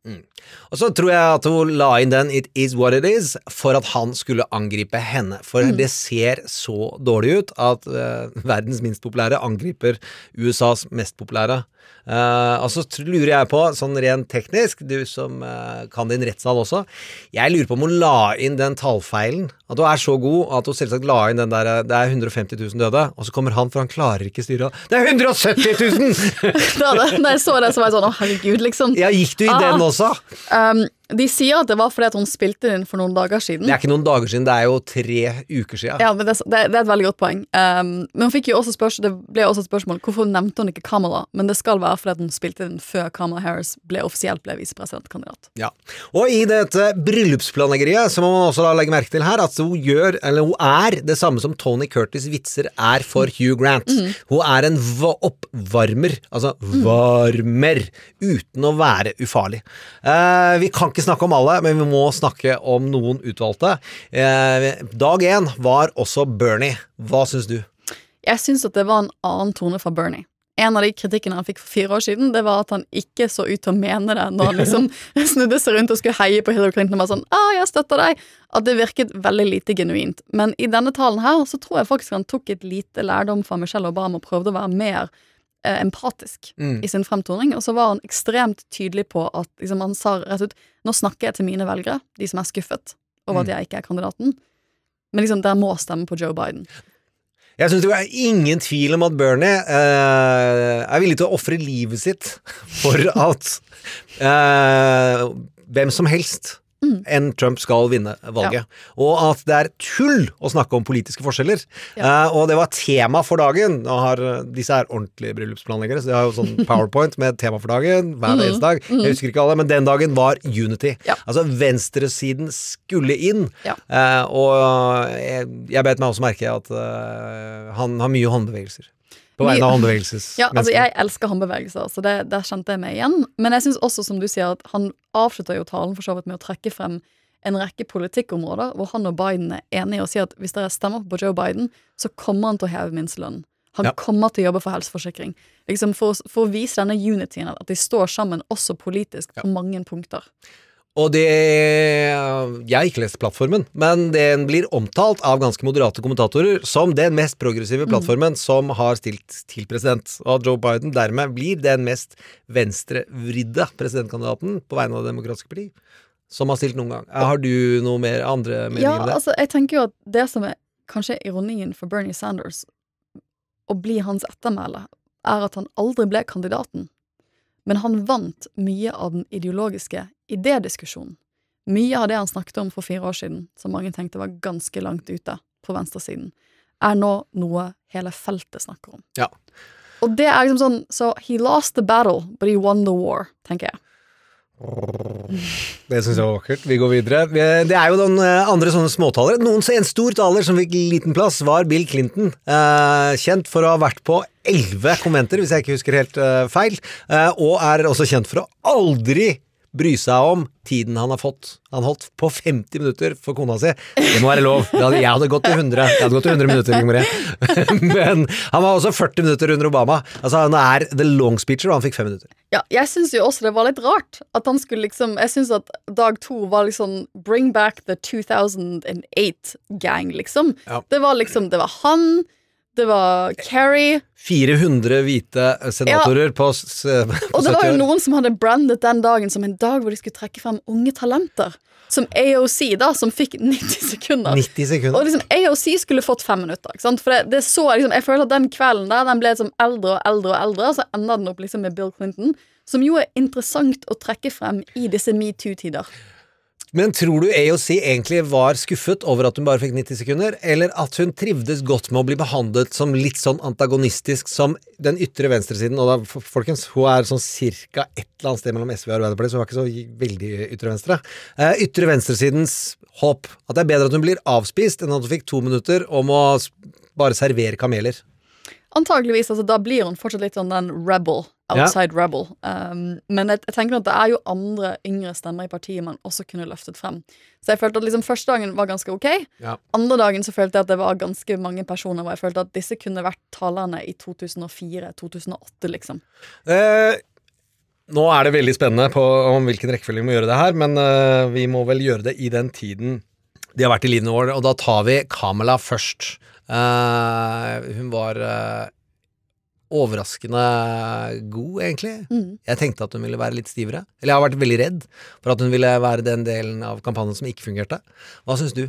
[0.71, 3.75] Og så tror jeg at hun la inn den 'It is what it is' for
[3.75, 5.39] at han skulle angripe henne.
[5.43, 5.77] For Mm.
[5.77, 9.97] det ser så dårlig ut at uh, verdens minst populære angriper
[10.37, 11.63] USAs mest populære.
[12.07, 16.59] Eh, og så lurer jeg på, sånn rent teknisk, du som uh, kan din rettssal
[16.61, 16.83] også,
[17.35, 19.49] jeg lurer på om hun la inn den tallfeilen.
[19.71, 22.09] At hun er så god at hun selvsagt la inn den der eh, Det er
[22.11, 24.75] 150 000 døde, og så kommer han, for han klarer ikke styret.
[24.91, 26.51] Det er 170 000!
[26.81, 28.95] Da, da, jeg så det, så var jeg sånn å herregud, liksom.
[28.99, 30.09] Ja, gikk du i den også?
[30.49, 30.83] Um,
[31.17, 33.65] de sier at det var fordi at hun spilte den for noen dager siden.
[33.67, 35.21] Det er ikke noen dager siden, det er jo tre
[35.51, 36.01] uker siden.
[36.03, 37.41] Ja, men det, det, det er et veldig godt poeng.
[37.55, 40.71] Um, men hun fikk jo også spørsmål, det ble også et spørsmål hvorfor nevnte hun
[40.71, 41.23] ikke Kamala.
[41.37, 44.55] Men det skal være fordi at hun spilte den før Kamala Harris ble offisielt ble
[44.61, 45.51] visepresidentkandidat.
[45.59, 45.71] Ja.
[46.15, 49.75] Og i dette bryllupsplanleggeriet så må man også da legge merke til her at hun
[49.81, 53.89] gjør, eller hun er det samme som Tony Curtis vitser er for Hugh Grant.
[53.91, 54.11] Mm.
[54.31, 56.53] Hun er en va- oppvarmer, altså
[56.85, 57.83] varmer,
[58.21, 59.61] uten å være ufarlig.
[60.05, 63.77] Uh, vi kan ikke snakke om alle, men vi må snakke om noen utvalgte.
[64.11, 66.79] Eh, dag én var også Bernie.
[66.97, 67.59] Hva syns du?
[68.21, 70.27] Jeg syns at det var en annen tone fra Bernie.
[70.59, 73.25] En av de kritikkene han fikk for fire år siden, det var at han ikke
[73.31, 74.89] så ut til å mene det når han liksom
[75.33, 78.01] snudde seg rundt og skulle heie på Hillary Clinton og var sånn 'Ah, jeg støtter
[78.03, 78.21] deg'.
[78.51, 80.21] At det virket veldig lite genuint.
[80.35, 83.57] Men i denne talen her så tror jeg faktisk han tok et lite lærdom fra
[83.57, 85.09] Michelle Obama og prøvde å være mer
[85.63, 86.83] empatisk Mm.
[86.83, 87.55] i sin fremtoning.
[87.55, 90.53] Og så var han ekstremt tydelig på at liksom, han sa rett ut
[90.85, 92.95] 'Nå snakker jeg til mine velgere, de som er skuffet
[93.27, 93.53] over at Mm.
[93.53, 94.33] jeg ikke er kandidaten'.
[95.13, 96.65] Men liksom, dere må stemme på Joe Biden.
[97.59, 101.57] Jeg syns det er ingen tvil om at Bernie eh, er villig til å ofre
[101.59, 102.39] livet sitt
[102.81, 103.59] for at
[104.19, 105.27] eh,
[105.71, 106.57] hvem som helst
[107.09, 108.67] enn Trump skal vinne valget.
[108.99, 111.63] Og at det er tull å snakke om politiske forskjeller.
[111.97, 113.81] Eh, og det var tema for dagen.
[113.87, 117.73] Har eh, Disse er ordentlige bryllupsplanleggere, så de har jo sånn powerpoint med tema for
[117.73, 118.45] dagen hver mm.
[118.45, 118.85] eneste dag.
[118.89, 120.95] Jeg husker ikke alle, men den dagen var unity.
[121.21, 123.47] Altså venstresiden skulle inn.
[123.67, 123.77] Ja.
[123.89, 128.89] Eh, og jeg, jeg bet meg også merke at uh, han har mye håndbevegelser.
[129.39, 130.25] På vegne av håndbevegelses...
[130.41, 133.15] Ja, altså jeg elsker håndbevegelser, så det, der kjente jeg meg igjen.
[133.41, 136.27] Men jeg syns også, som du sier, at han avslutter jo talen for så vidt
[136.29, 136.99] med å trekke frem
[137.47, 141.01] en rekke politikkområder hvor han og Biden er enige og sier at hvis dere stemmer
[141.09, 143.45] på Joe Biden, så kommer han til å heve minstelønnen.
[143.79, 143.93] Han Ja.
[143.95, 145.33] kommer til å jobbe for helseforsikring.
[145.71, 149.79] Liksom for, for å vise denne unityen, at de står sammen også politisk på mange
[149.87, 150.27] punkter.
[150.99, 156.65] Og det Jeg har ikke lest plattformen, men den blir omtalt av ganske moderate kommentatorer
[156.67, 157.91] som den mest progressive Mm.
[157.93, 160.19] plattformen som har stilt til president.
[160.25, 162.15] Og Joe Biden dermed blir den mest
[162.49, 165.71] venstrevridde presidentkandidaten på vegne av Det demokratiske parti
[166.29, 167.05] som har stilt noen gang.
[167.11, 169.15] Har du noe mer andre meninger Ja, om det?
[169.15, 170.55] altså, jeg tenker jo at det som er
[170.87, 172.65] kanskje ironien for Bernie Sanders,
[173.69, 174.85] å bli hans ettermæle,
[175.25, 176.89] er at han aldri ble kandidaten.
[177.65, 181.17] Men han vant mye av den ideologiske idédiskusjonen.
[181.69, 184.81] Mye av det han snakket om for fire år siden, som mange tenkte var ganske
[184.81, 186.31] langt ute på venstresiden,
[186.81, 189.03] er nå noe hele feltet snakker om.
[189.19, 189.29] Ja.
[190.01, 193.29] Og det er liksom sånn So he lost the battle, but he won the war,
[193.45, 193.81] tenker jeg.
[195.91, 196.65] Det syns jeg var vakkert.
[196.67, 197.21] Vi går videre.
[197.67, 199.41] Det er jo noen eh, andre sånne småtalere.
[199.43, 202.31] Noen, en stor taler som fikk liten plass, var Bill Clinton.
[202.45, 206.43] Eh, kjent for å ha vært på elleve konventer, hvis jeg ikke husker helt eh,
[206.51, 206.77] feil.
[207.37, 209.33] Og er også kjent for å aldri
[209.77, 211.57] bry seg om tiden han har fått.
[211.71, 213.71] Han holdt på 50 minutter for kona si.
[213.95, 214.65] Det må være lov.
[214.73, 215.85] Jeg hadde gått til 100.
[215.87, 216.73] Jeg hadde gått til 100 minutter,
[217.95, 218.17] Men
[218.51, 219.97] han var også 40 minutter under Obama.
[220.21, 222.29] Altså, han er the long speecher, og han fikk fem minutter.
[222.51, 224.13] Ja, jeg syns jo også det var litt rart.
[224.37, 230.07] At han skulle liksom Jeg syns at dag to var liksom Bring back the 2008-gang,
[230.17, 230.45] liksom.
[230.67, 230.77] Ja.
[230.91, 232.01] Det var liksom Det var han,
[232.77, 238.13] det var Kerry 400 hvite senatorer på, s- på Og det var jo noen som
[238.15, 241.55] hadde brandet den dagen som en dag hvor de skulle trekke frem unge talenter.
[241.91, 244.31] Som AOC, da, som fikk 90 sekunder.
[244.39, 244.95] 90 sekunder.
[244.95, 246.71] Og liksom AOC skulle fått fem minutter.
[246.79, 249.97] For det, det så liksom, Jeg føler at den kvelden der Den ble liksom eldre
[249.97, 252.31] og eldre og eldre, så enda den opp liksom med Bill Clinton.
[252.69, 255.83] Som jo er interessant å trekke frem i disse metoo-tider.
[256.71, 260.71] Men tror du AOC egentlig var skuffet over at hun bare fikk 90 sekunder, eller
[260.79, 265.27] at hun trivdes godt med å bli behandlet som litt sånn antagonistisk som den ytre
[265.33, 265.75] venstresiden?
[265.75, 269.33] Og da, folkens, hun er sånn cirka et eller annet sted mellom SV og Arbeiderpartiet,
[269.33, 270.99] så hun er ikke så veldig ytre venstre.
[271.35, 272.55] Eh, ytre venstresidens
[273.01, 273.27] håp.
[273.49, 276.15] At det er bedre at hun blir avspist enn at hun fikk to minutter om
[276.15, 276.23] å
[276.95, 277.99] bare servere kameler.
[278.79, 281.25] Antageligvis, altså da blir hun fortsatt litt sånn den rebel,
[281.57, 281.65] Ja.
[281.65, 282.27] outside rebel.
[282.45, 285.99] Um, men jeg, jeg tenker at det er jo andre yngre stemmer i partiet man
[286.07, 287.01] også kunne løftet frem.
[287.41, 289.07] Så jeg følte at liksom første dagen var ganske ok.
[289.43, 289.57] Ja.
[289.77, 292.51] Andre dagen så følte jeg at det var ganske mange personer hvor jeg følte at
[292.57, 296.01] disse kunne vært talerne i 2004-2008, liksom.
[296.45, 296.99] Eh,
[297.91, 300.77] nå er det veldig spennende på om hvilken rekkefølge vi må gjøre det her, men
[300.79, 303.01] eh, vi må vel gjøre det i den tiden
[303.51, 306.13] de har vært i livet vårt, og da tar vi Kamala først.
[306.51, 308.69] Eh, hun var eh,
[309.71, 310.41] overraskende
[311.33, 311.93] god, egentlig.
[312.11, 312.39] Mm.
[312.47, 313.85] Jeg tenkte at hun ville være litt stivere.
[314.01, 314.87] Eller jeg har vært veldig redd
[315.21, 317.81] for at hun ville være den delen av kampanjen som ikke fungerte.
[318.27, 318.65] Hva syns du?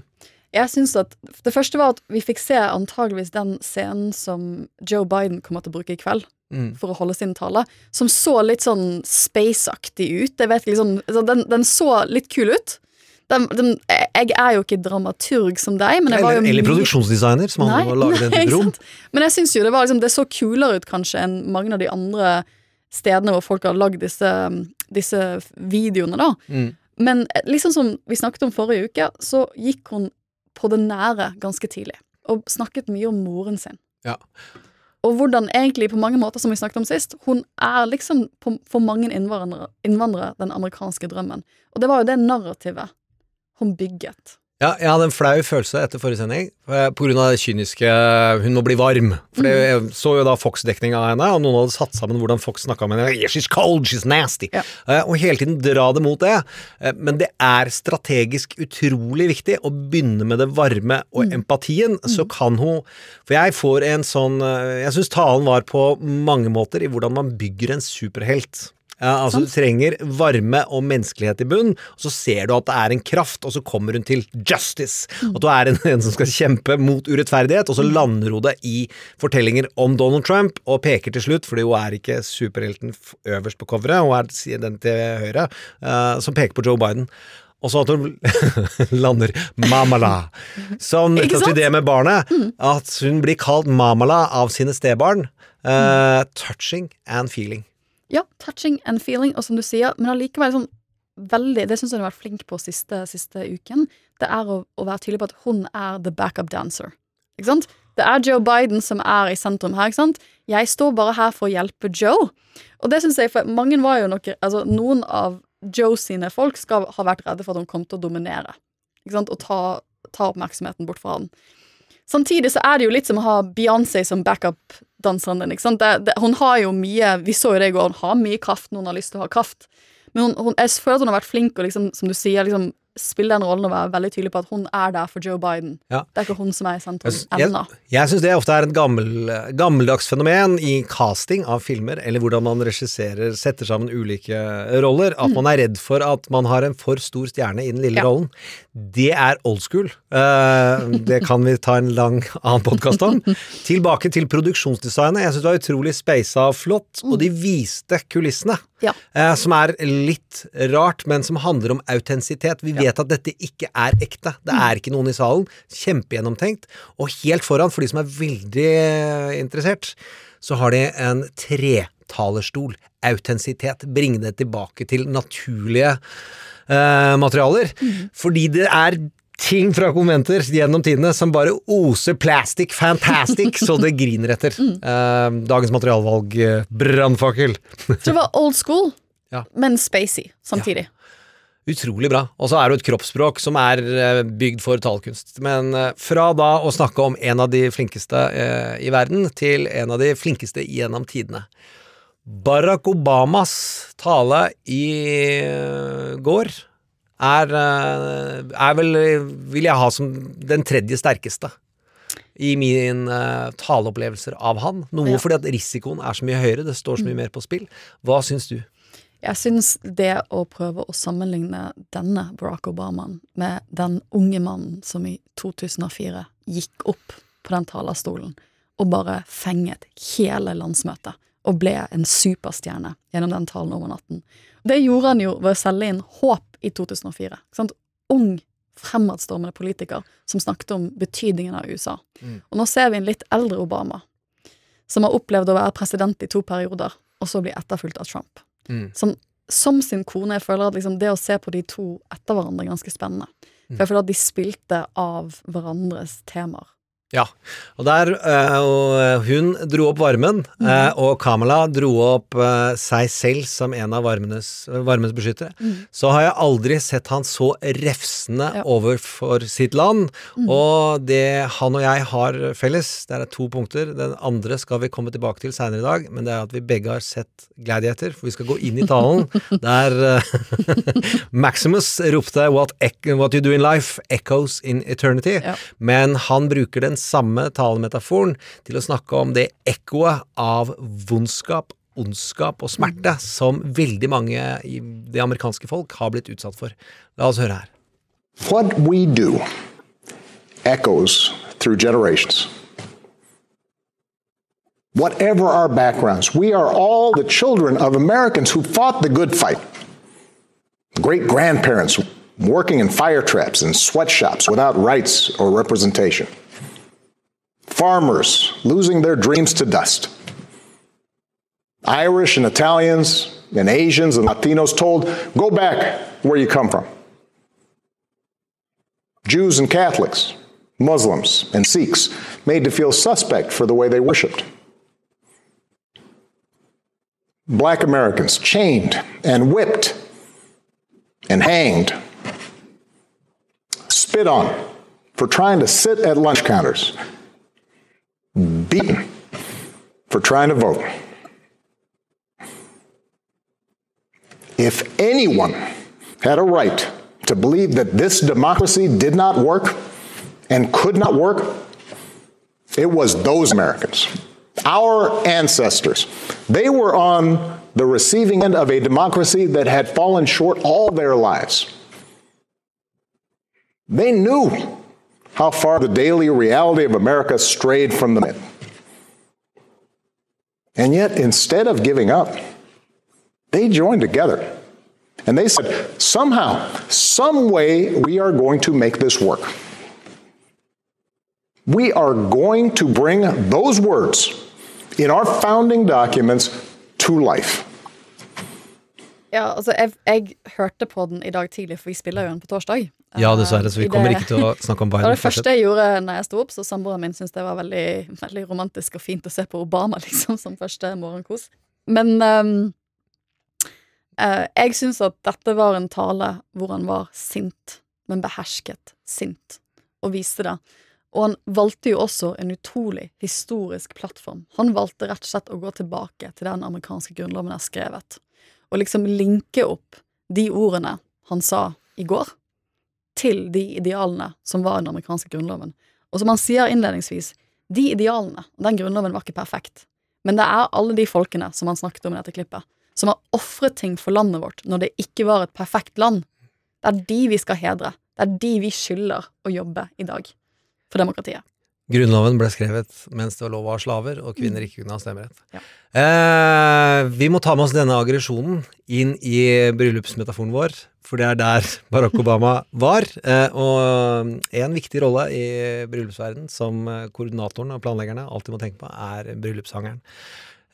[0.53, 5.09] Jeg synes at Det første var at vi fikk se antageligvis den scenen som Joe
[5.09, 6.27] Biden kommer til å bruke i kveld.
[6.53, 6.75] Mm.
[6.77, 7.65] For å holde sin tale.
[7.97, 10.35] Som så litt sånn space-aktig ut.
[10.37, 12.77] Jeg vet ikke, liksom, altså, den, den så litt kul ut.
[13.33, 16.67] Den, de, jeg er jo ikke dramaturg som deg, men jeg var jo Eller, eller
[16.69, 18.73] produksjonsdesigner, som han Nei, laget nei, type rom.
[19.13, 21.81] Men jeg syns jo det var liksom, det så kulere ut kanskje enn mange av
[21.81, 22.35] de andre
[22.93, 24.31] stedene hvor folk har lagd disse,
[24.93, 25.21] disse
[25.57, 26.33] videoene, da.
[26.53, 26.73] Mm.
[27.01, 30.11] Men eh, liksom som vi snakket om forrige uke, så gikk hun
[30.59, 31.97] på det nære ganske tidlig.
[32.31, 33.81] Og snakket mye om moren sin.
[34.07, 34.19] Ja.
[35.03, 38.55] Og hvordan egentlig på mange måter, som vi snakket om sist, hun er liksom på,
[38.71, 41.43] for mange innvandrere, innvandrere den amerikanske drømmen.
[41.75, 42.93] Og det var jo det narrativet
[43.63, 44.39] hun bygget.
[44.63, 47.89] Ja, jeg hadde en flau følelse etter forrige sending, eh, på grunn av det kyniske
[48.43, 49.19] 'hun må bli varm'.
[49.35, 52.67] For jeg så jo da Fox-dekninga av henne, og noen hadde satt sammen hvordan Fox
[52.67, 53.17] snakka med henne.
[53.17, 54.51] Yeah, 'She's cold, she's nasty'.
[54.53, 54.63] Ja.
[55.03, 56.45] og hele tiden dra det mot det.
[56.81, 62.29] Eh, men det er strategisk utrolig viktig å begynne med det varme og empatien, så
[62.29, 62.83] kan hun
[63.27, 67.13] For jeg får en sånn eh, Jeg syns talen var på mange måter i hvordan
[67.15, 68.71] man bygger en superhelt.
[69.03, 72.77] Ja, altså Du trenger varme og menneskelighet i bunn, og så ser du at det
[72.79, 75.11] er en kraft, og så kommer hun til justice.
[75.27, 78.55] At du er en, en som skal kjempe mot urettferdighet, og så lander hun det
[78.63, 78.87] i
[79.23, 82.95] fortellinger om Donald Trump, og peker til slutt, fordi hun er ikke superhelten
[83.27, 85.49] øverst på coveret, hun er den til høyre,
[85.83, 87.09] uh, som peker på Joe Biden.
[87.63, 88.17] Og så at hun
[89.05, 89.35] lander
[89.71, 90.29] Mamala.
[90.93, 95.27] Sånn nettopp til det med barnet, at hun blir kalt Mamala av sine stebarn.
[95.63, 97.63] Uh, touching and feeling.
[98.13, 100.71] Ja, touching and feeling, og som du sier, men allikevel sånn
[101.29, 103.85] veldig Det syns jeg hun har vært flink på siste, siste uken.
[104.21, 106.95] Det er å, å være tydelig på at hun er the backup dancer.
[107.37, 107.67] Ikke sant?
[108.01, 110.21] Det er Joe Biden som er i sentrum her, ikke sant?
[110.49, 112.31] Jeg står bare her for å hjelpe Joe.
[112.81, 116.57] Og det syns jeg, for mange var jo nok Altså, noen av Joe sine folk
[116.59, 118.57] skal ha vært redde for at hun kom til å dominere.
[119.05, 119.33] Ikke sant?
[119.33, 119.61] Og ta,
[120.17, 121.29] ta oppmerksomheten bort fra han.
[122.11, 125.55] Samtidig så er det jo litt som å ha Beyoncé som backup-danseren din.
[125.55, 125.81] ikke sant?
[125.81, 128.41] Det, det, hun har jo mye Vi så jo det i går, hun har mye
[128.43, 129.69] kraft når hun har lyst til å ha kraft.
[130.13, 132.45] Men hun, hun, jeg føler at hun har vært flink og liksom, som du sier,
[132.45, 135.39] liksom spille den rollen og være veldig tydelig på at hun er der for Joe
[135.41, 135.79] Biden.
[135.91, 136.03] Ja.
[136.13, 137.63] Det er ikke hun som er i sentrum Jeg, ennå.
[137.91, 142.45] jeg syns det ofte er et gammel, gammeldags fenomen i casting av filmer, eller hvordan
[142.45, 144.37] man regisserer, setter sammen ulike
[144.85, 145.35] roller, at Mm.
[145.41, 148.05] man er redd for at man har en for stor stjerne i den lille Ja.
[148.05, 148.29] rollen.
[148.75, 149.89] Det er old school.
[150.13, 153.21] Uh, det kan vi ta en lang annen podkast om.
[153.65, 155.23] Tilbake til produksjonsdesignet.
[155.25, 158.59] Jeg syns det var utrolig speisa og flott, og de viste kulissene.
[158.83, 158.93] Ja.
[159.15, 160.43] Eh, som er litt
[160.73, 162.65] rart, men som handler om autentisitet.
[162.67, 164.35] Vi vet at dette ikke er ekte.
[164.43, 165.47] Det er ikke noen i salen.
[165.73, 166.69] Kjempegjennomtenkt.
[166.99, 169.95] Og helt foran, for de som er veldig eh, interessert,
[170.43, 172.77] så har de en tretalerstol.
[173.03, 173.87] Autentisitet.
[173.91, 177.73] Bringe det tilbake til naturlige eh, materialer.
[178.15, 178.99] Fordi det er
[179.41, 184.57] ting fra konventer gjennom tidene som bare oser plastic fantastic, så det griner etter.
[184.93, 187.55] Eh, dagens materialvalg, eh, brannfakkel.
[187.89, 188.91] Det var old school,
[189.33, 189.45] Ja.
[189.57, 190.89] men spacey samtidig.
[191.71, 192.25] Utrolig bra.
[192.43, 195.39] Og så er det et kroppsspråk som er eh, bygd for talekunst.
[195.41, 198.25] Men fra da å snakke om en av de flinkeste
[198.83, 201.45] i verden, til en av de flinkeste gjennom tidene.
[202.27, 203.55] Barack Obamas
[203.99, 204.85] tale i
[206.23, 206.51] går
[207.23, 208.99] er, eh, er vel,
[209.53, 210.11] vil jeg ha som
[210.53, 211.53] den tredje sterkeste.
[212.43, 214.87] I mine uh, taleopplevelser av han.
[214.91, 215.19] Noe Ja.
[215.21, 217.67] fordi at risikoen er så mye høyere, det står så mye mer på spill.
[218.03, 218.63] Hva syns du?
[219.23, 225.05] Jeg syns det å prøve å sammenligne denne Barack Obamaen med den unge mannen som
[225.07, 228.33] i 2004 gikk opp på den talerstolen
[228.81, 231.15] og bare fenget hele landsmøtet
[231.47, 234.25] og ble en superstjerne gjennom den talen over natten.
[234.67, 237.39] Det gjorde han jo ved å selge inn håp i 2004.
[237.39, 237.75] Ikke sant?
[238.13, 238.37] Ung,
[238.79, 241.99] fremadstormende politiker som snakket om betydningen av USA.
[242.49, 244.01] Og nå ser vi en litt eldre Obama,
[244.91, 248.43] som har opplevd å være president i to perioder, og så bli etterfulgt av Trump.
[248.69, 248.91] Mm.
[248.97, 249.15] Som,
[249.49, 252.67] som sin kone, jeg føler at liksom det å se på de to etter hverandre
[252.67, 253.29] er ganske spennende.
[253.73, 256.72] For jeg føler at de spilte av hverandres temaer
[257.13, 257.27] Ja,
[257.77, 260.97] og der eh, og hun dro opp varmen, mm.
[260.97, 264.49] og Kamala dro opp eh, seg selv som en av varmenes,
[264.87, 265.53] varmens beskyttere.
[265.61, 265.75] Mm.
[265.93, 267.51] Så har jeg aldri sett han så
[267.83, 270.47] refsende overfor sitt land, Mm.
[270.49, 273.91] og det han og jeg har felles, det er to punkter.
[273.97, 276.63] Den andre skal vi komme tilbake til seinere i dag, men det er at vi
[276.65, 279.27] begge har sett Gladiator, for vi skal gå inn i talen
[279.67, 280.23] der
[281.45, 285.43] Maximus ropte what, 'What you do in life echoes in eternity',
[285.79, 288.37] men han bruker den samme talemetaforen
[288.67, 290.73] til å snakke om det ekkoet av
[291.11, 293.25] vondskap, ondskap og smerte mm.
[293.27, 296.73] som veldig mange i det amerikanske folk har blitt utsatt for.
[297.21, 297.69] La oss høre her.
[298.49, 299.37] What we do
[300.65, 302.49] echoes through generations.
[304.95, 309.59] Whatever our backgrounds, we are all the children of Americans who fought the good fight.
[311.01, 311.99] Great grandparents
[312.39, 316.27] working in fire traps and sweatshops without rights or representation.
[317.73, 320.09] Farmers losing their dreams to dust.
[321.85, 325.05] Irish and Italians and Asians and Latinos told,
[325.37, 326.87] go back where you come from.
[329.27, 330.35] Jews and Catholics,
[330.79, 332.11] Muslims and Sikhs
[332.47, 334.45] made to feel suspect for the way they worshiped.
[337.49, 339.99] Black Americans chained and whipped
[341.29, 341.95] and hanged,
[343.89, 344.69] spit on
[345.15, 346.97] for trying to sit at lunch counters,
[348.83, 349.09] beaten
[350.09, 350.85] for trying to vote.
[354.59, 355.55] If anyone
[356.21, 356.89] had a right
[357.27, 359.75] to believe that this democracy did not work
[360.51, 361.57] and could not work,
[362.77, 364.07] it was those Americans,
[364.65, 366.07] our ancestors.
[366.49, 371.17] They were on the receiving end of a democracy that had fallen short all their
[371.17, 371.75] lives.
[373.89, 374.51] They knew
[375.35, 378.37] how far the daily reality of America strayed from them.
[380.75, 382.35] And yet, instead of giving up,
[383.51, 384.59] they joined together.
[385.27, 389.41] And they said, somehow, some way, we are going to make this work.
[391.67, 394.49] We are going to bring those words
[394.99, 397.69] in our founding documents to life.
[399.33, 402.41] Ja, altså, jeg, jeg hørte på den i dag tidlig, for vi spiller jo den
[402.43, 402.91] på torsdag.
[403.21, 405.09] Ja, dessverre, så vi det- kommer ikke til å snakke om Det Biden.
[405.09, 407.57] var det første jeg gjorde når jeg sto opp, så samboeren min syntes det var
[407.63, 407.87] veldig,
[408.21, 411.49] veldig romantisk og fint å se på Obama, liksom, som første morgenkos.
[411.89, 412.53] Men um,
[414.21, 417.81] uh, jeg syns at dette var en tale hvor han var sint,
[418.13, 419.59] men behersket sint,
[420.05, 420.57] og viste det.
[421.13, 424.47] Og han valgte jo også en utrolig historisk plattform.
[424.57, 428.17] Han valgte rett og slett å gå tilbake til den amerikanske grunnloven er skrevet,
[428.73, 430.01] og liksom linke opp
[430.33, 430.97] de ordene
[431.29, 432.31] han sa i går,
[433.21, 435.75] til de idealene som var i den amerikanske grunnloven.
[436.13, 437.35] Og som han sier innledningsvis,
[437.73, 439.85] de idealene, og den grunnloven var ikke perfekt,
[440.25, 442.65] men det er alle de folkene som han snakket om i dette klippet,
[442.97, 446.25] som har ofret ting for landet vårt når det ikke var et perfekt land.
[446.83, 447.95] Det er de vi skal hedre.
[448.17, 450.29] Det er de vi skylder å jobbe i dag
[450.93, 451.45] for demokratiet.
[451.93, 455.03] Grunnloven ble skrevet mens det var lov å ha slaver, og kvinner ikke kunne ha
[455.03, 455.43] stemmerett.
[455.93, 459.43] Eh, vi må ta med oss denne aggresjonen inn i
[459.77, 463.05] bryllupsmetaforen vår, for det er der Barack Obama var.
[463.21, 465.45] Eh, og en viktig rolle i
[465.93, 470.01] bryllupsverden som eh, koordinatoren og planleggerne alltid må tenke på, er bryllupssangeren.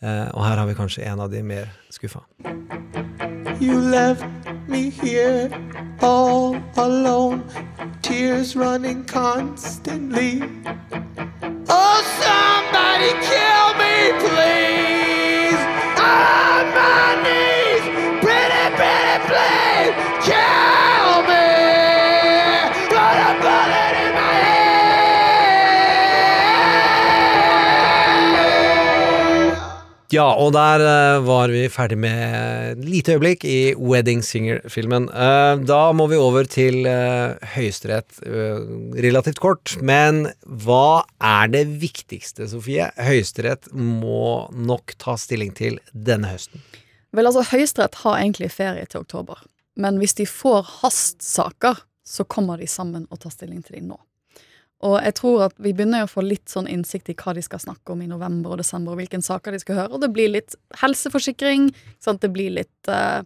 [0.02, 2.20] Eh, og her har vi kanskje en av de mer skuffa.
[3.61, 4.24] You left
[4.68, 5.50] me here
[6.00, 7.42] all alone,
[8.02, 10.42] tears running constantly.
[11.68, 15.61] Oh, somebody kill me, please!
[15.98, 17.67] On my knees,
[30.09, 32.23] Ja, og der eh, var vi ferdig med
[32.79, 35.11] et lite øyeblikk i Wedding Singer-filmen.
[35.12, 38.23] Eh, da må vi over til uh, Høyesterett
[39.04, 39.75] relativt kort.
[39.85, 40.31] Men
[40.65, 46.65] hva er det viktigste, Sofie, Høyesterett må nok ta stilling til denne høsten?
[47.13, 49.44] Vel, altså, Høyesterett har egentlig ferie til oktober,
[49.77, 54.00] men hvis de får hastsaker, så kommer de sammen og tar stilling til dem nå.
[54.87, 57.62] Og jeg tror at vi begynner å få litt sånn innsikt i hva de skal
[57.62, 60.31] snakke om i november og desember, og hvilke saker de skal høre, og det blir
[60.31, 62.22] litt helseforsikring, sant?
[62.22, 63.24] det blir litt eh,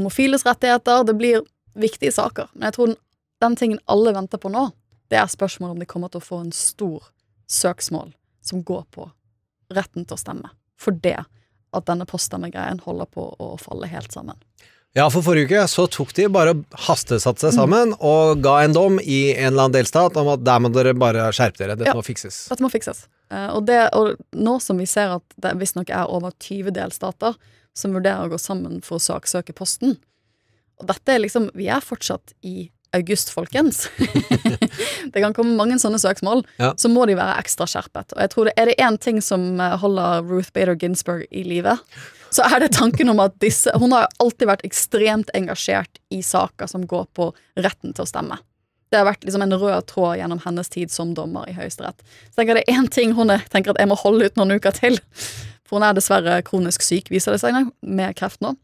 [0.00, 1.44] homofiles rettigheter, det blir
[1.78, 2.48] viktige saker.
[2.54, 3.00] Men jeg tror den,
[3.44, 4.70] den tingen alle venter på nå,
[5.12, 7.10] det er spørsmålet om de kommer til å få en stor
[7.48, 8.14] søksmål
[8.44, 9.10] som går på
[9.76, 11.18] retten til å stemme, for det
[11.76, 14.40] at denne poststemmegreien holder på å falle helt sammen.
[14.98, 18.74] Ja, for forrige uke så tok de bare og hastesatte seg sammen og ga en
[18.74, 21.92] dom i en eller annen delstat om at der må dere bare skjerpe dere, dette
[21.92, 21.94] Ja.
[21.94, 22.48] må fikses.
[22.50, 23.04] Dette må fikses.
[23.30, 27.36] Eh, og, det, og nå som vi ser at det visstnok er over 20 delstater
[27.76, 29.98] som vurderer å gå sammen for å saksøke Posten
[30.80, 33.88] Og dette er liksom Vi er fortsatt i august, folkens.
[35.12, 36.44] det kan komme mange sånne søksmål.
[36.60, 36.72] Ja.
[36.80, 38.14] Så må de være ekstra skjerpet.
[38.16, 41.44] Og jeg tror det er det én ting som eh, holder Ruth Bader Ginsburg i
[41.46, 41.76] live,
[42.30, 46.68] så er det tanken om at disse Hun har alltid vært ekstremt engasjert i saker
[46.68, 48.40] som går på retten til å stemme.
[48.88, 52.00] Det har vært liksom en rød tråd gjennom hennes tid som dommer i Høyesterett.
[52.30, 54.40] Så tenker jeg det er én ting hun er, tenker at jeg må holde ut
[54.40, 54.96] noen uker til,
[55.68, 58.54] for hun er dessverre kronisk syk, viser det seg med kreft nå.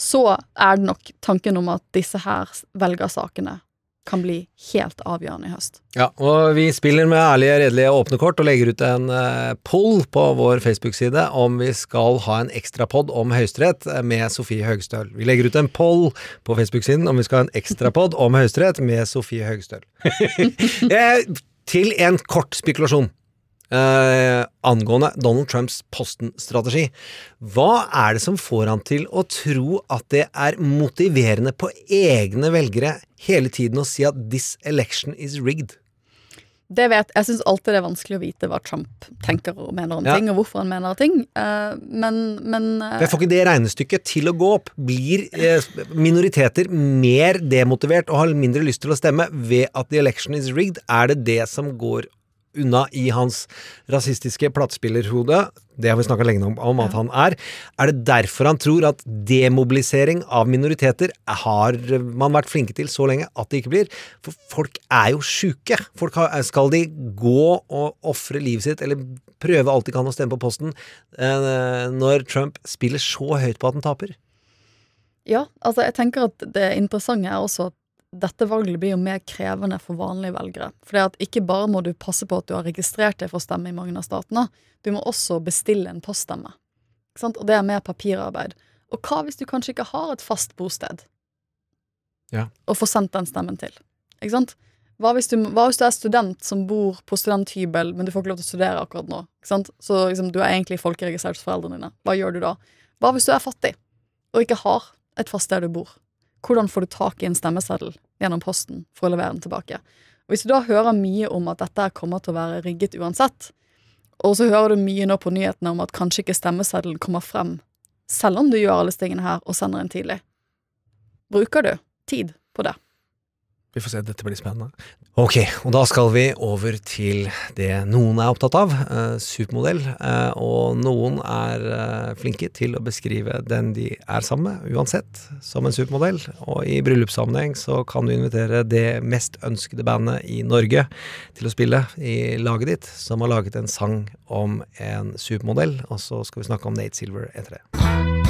[0.00, 3.60] Så er det nok tanken om at disse her velgersakene
[4.04, 4.36] kan bli
[4.72, 5.80] helt avgjørende i høst.
[5.96, 10.04] Ja, og vi spiller med ærlige, redelige åpne kort og legger ut en eh, poll
[10.12, 15.08] på vår Facebook-side om vi skal ha en ekstrapod om Høyesterett med Sofie Høgstøl.
[15.16, 16.10] Vi legger ut en poll
[16.44, 19.84] på Facebook-siden om vi skal ha en ekstrapod om Høyesterett med Sofie Høgstøl.
[20.92, 21.24] eh,
[21.70, 23.08] til en kort spekulasjon.
[23.74, 26.88] Eh, angående Donald Trumps Posten-strategi.
[27.54, 32.52] Hva er det som får han til å tro at det er motiverende på egne
[32.54, 35.78] velgere hele tiden å si at 'this election is rigged'?
[36.74, 38.88] Det vet, Jeg syns alltid det er vanskelig å vite hva Trump
[39.22, 40.14] tenker og mener om Ja.
[40.16, 44.04] ting, og hvorfor han mener ting, Eh, men, men eh, Jeg får ikke det regnestykket
[44.04, 44.70] til å gå opp.
[44.78, 45.28] Blir
[45.94, 50.52] minoriteter mer demotivert og har mindre lyst til å stemme ved at the election is
[50.52, 50.78] rigged?
[50.88, 52.06] Er det det som går
[52.60, 53.44] unna i hans
[53.92, 55.44] rasistiske platespillerhode?
[55.74, 57.34] Det har vi snakka lenge om, om at han er.
[57.82, 63.08] Er det derfor han tror at demobilisering av minoriteter har man vært flinke til så
[63.10, 63.92] lenge at det ikke blir?
[64.22, 65.80] For folk er jo sjuke.
[65.98, 66.84] Folk har, skal de
[67.18, 69.02] gå og ofre livet sitt, eller
[69.42, 70.74] prøve alt de kan å stemme på posten,
[71.18, 74.14] eh, når Trump spiller så høyt på at han taper?
[75.28, 77.76] Ja, altså jeg tenker at det interessante er også at
[78.20, 80.70] dette valget blir jo mer krevende for vanlige velgere.
[80.86, 83.70] For ikke bare må du passe på at du har registrert deg for å stemme
[83.70, 84.46] i mange av statene,
[84.84, 86.52] du må også bestille en poststemme.
[87.14, 87.40] Ikke sant?
[87.40, 88.54] Og det er mer papirarbeid.
[88.92, 91.06] Og hva hvis du kanskje ikke har et fast bosted
[92.32, 92.48] Ja.
[92.66, 93.74] og får sendt den stemmen til?
[94.20, 94.54] Ikke sant?
[95.02, 98.22] Hva hvis, du, hva hvis du er student som bor på studenthybel, men du får
[98.22, 99.24] ikke lov til å studere akkurat nå?
[99.42, 99.64] Så
[100.08, 101.90] liksom, du er egentlig folkeregistrert hos foreldrene dine.
[102.06, 102.54] Hva gjør du da?
[103.02, 103.74] Hva hvis du er fattig
[104.34, 105.96] og ikke har et fast sted du bor?
[106.46, 109.80] Hvordan får du tak i en stemmeseddel gjennom posten for å levere den tilbake?
[110.24, 113.50] Og Hvis du da hører mye om at dette kommer til å være rigget uansett,
[114.24, 117.58] og så hører du mye nå på nyhetene om at kanskje ikke stemmeseddelen kommer frem,
[118.10, 120.20] selv om du gjør alle tingene her og sender inn tidlig,
[121.32, 121.72] bruker du
[122.08, 122.76] tid på det?
[123.74, 124.70] Vi får se, dette blir spennende.
[125.18, 127.26] Ok, og da skal vi over til
[127.58, 129.80] det noen er opptatt av, eh, supermodell.
[129.94, 135.24] Eh, og noen er eh, flinke til å beskrive den de er sammen med, uansett,
[135.42, 136.20] som en supermodell.
[136.46, 140.86] Og i bryllupssammenheng så kan du invitere det mest ønskede bandet i Norge
[141.34, 145.80] til å spille i laget ditt, som har laget en sang om en supermodell.
[145.90, 148.23] Og så skal vi snakke om Nate Silver etter det.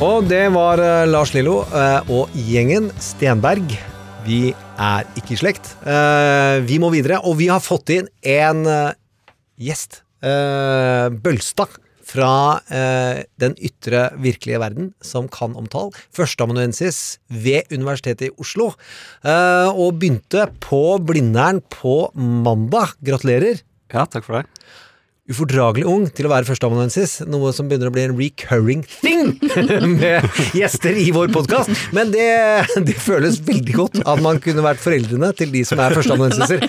[0.00, 3.74] Og det var eh, Lars Lillo eh, og gjengen Stenberg.
[4.24, 5.74] Vi er ikke i slekt.
[5.84, 8.64] Eh, vi må videre, og vi har fått inn en
[9.60, 10.00] gjest.
[10.20, 11.76] Bølstad
[12.10, 12.32] fra
[12.72, 15.94] eh, den ytre virkelige verden, som kan omtale.
[16.16, 18.72] Førsteamanuensis ved Universitetet i Oslo.
[19.20, 22.96] Eh, og begynte på Blindern på mandag.
[23.04, 23.62] Gratulerer.
[23.92, 24.46] Ja, takk for det.
[25.30, 29.36] Ufordragelig ung til å være førsteamanuensis, noe som begynner å bli en recurring thing
[30.00, 30.26] med
[30.58, 31.70] gjester i vår podkast.
[31.94, 32.26] Men det,
[32.88, 36.66] det føles veldig godt at man kunne vært foreldrene til de som er førsteamanuensiser.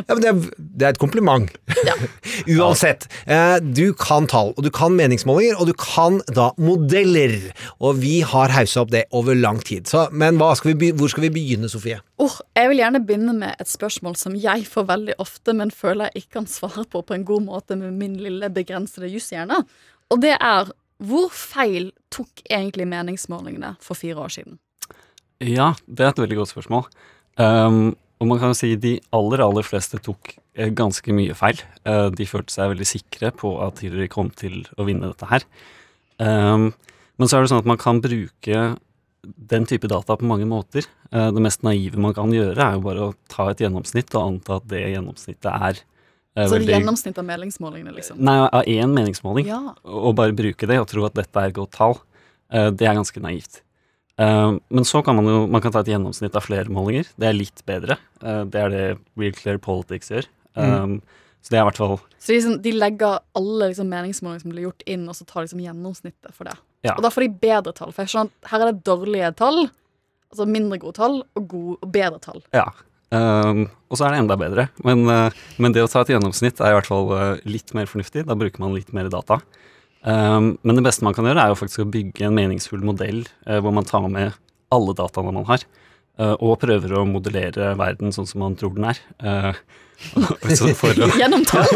[0.00, 1.54] Ja, men det, det er et kompliment.
[2.56, 7.38] Uansett, eh, du kan tall, og du kan meningsmålinger, og du kan da modeller.
[7.78, 9.86] Og vi har haussa opp det over lang tid.
[9.86, 12.00] Så, men skal vi, hvor skal vi begynne, Sofie?
[12.18, 16.08] Oh, jeg vil gjerne begynne med et spørsmål som jeg får veldig ofte, men føler
[16.08, 19.60] jeg ikke kan svare på på en god måte med min lille begrensede jusshjerne.
[20.08, 24.58] Og det er hvor feil tok egentlig meningsmålingene for fire år siden?
[25.44, 26.88] Ja, det er et veldig godt spørsmål.
[27.38, 31.60] Um, og man kan jo si de aller, aller fleste tok eh, ganske mye feil.
[31.86, 35.46] Uh, de følte seg veldig sikre på at Hillary kom til å vinne dette her.
[36.18, 36.72] Um,
[37.18, 38.64] men så er det sånn at man kan bruke
[39.22, 40.86] den type data på mange måter.
[41.10, 44.24] Eh, det mest naive man kan gjøre, er jo bare å ta et gjennomsnitt og
[44.24, 45.82] anta at det gjennomsnittet er
[46.46, 48.20] Så veldig gjennomsnitt av meningsmålingene, liksom.
[48.22, 49.48] Nei, av én meningsmåling.
[49.48, 49.62] Ja.
[49.82, 51.98] Og bare bruke det og tro at dette er et godt tall,
[52.52, 53.62] eh, det er ganske naivt.
[54.18, 57.08] Eh, men så kan man jo man kan ta et gjennomsnitt av flere målinger.
[57.16, 57.98] Det er litt bedre.
[58.22, 58.84] Eh, det er det
[59.18, 60.28] Real Clear Politics gjør.
[60.58, 60.98] Mm.
[60.98, 64.42] Eh, så det er i hvert fall Så de, liksom, de legger alle liksom, meningsmålinger
[64.42, 66.56] som blir gjort inn, og så tar liksom gjennomsnittet for det.
[66.86, 66.96] Ja.
[66.96, 67.94] Og da får de bedre tall.
[67.94, 69.60] For jeg skjønner at her er det dårlige tall,
[70.32, 72.42] altså mindre gode tall, og, gode, og bedre tall.
[72.56, 72.66] Ja.
[73.08, 74.68] Um, og så er det enda bedre.
[74.84, 77.88] Men, uh, men det å ta et gjennomsnitt er i hvert fall uh, litt mer
[77.88, 78.26] fornuftig.
[78.28, 79.40] Da bruker man litt mer data.
[80.02, 83.24] Um, men det beste man kan gjøre, er jo faktisk å bygge en meningsfull modell
[83.48, 84.36] uh, hvor man tar med
[84.74, 85.62] alle dataene man har,
[86.18, 88.98] og prøver å modellere verden sånn som man tror den er.
[89.98, 91.66] For, å, Gjennom tall.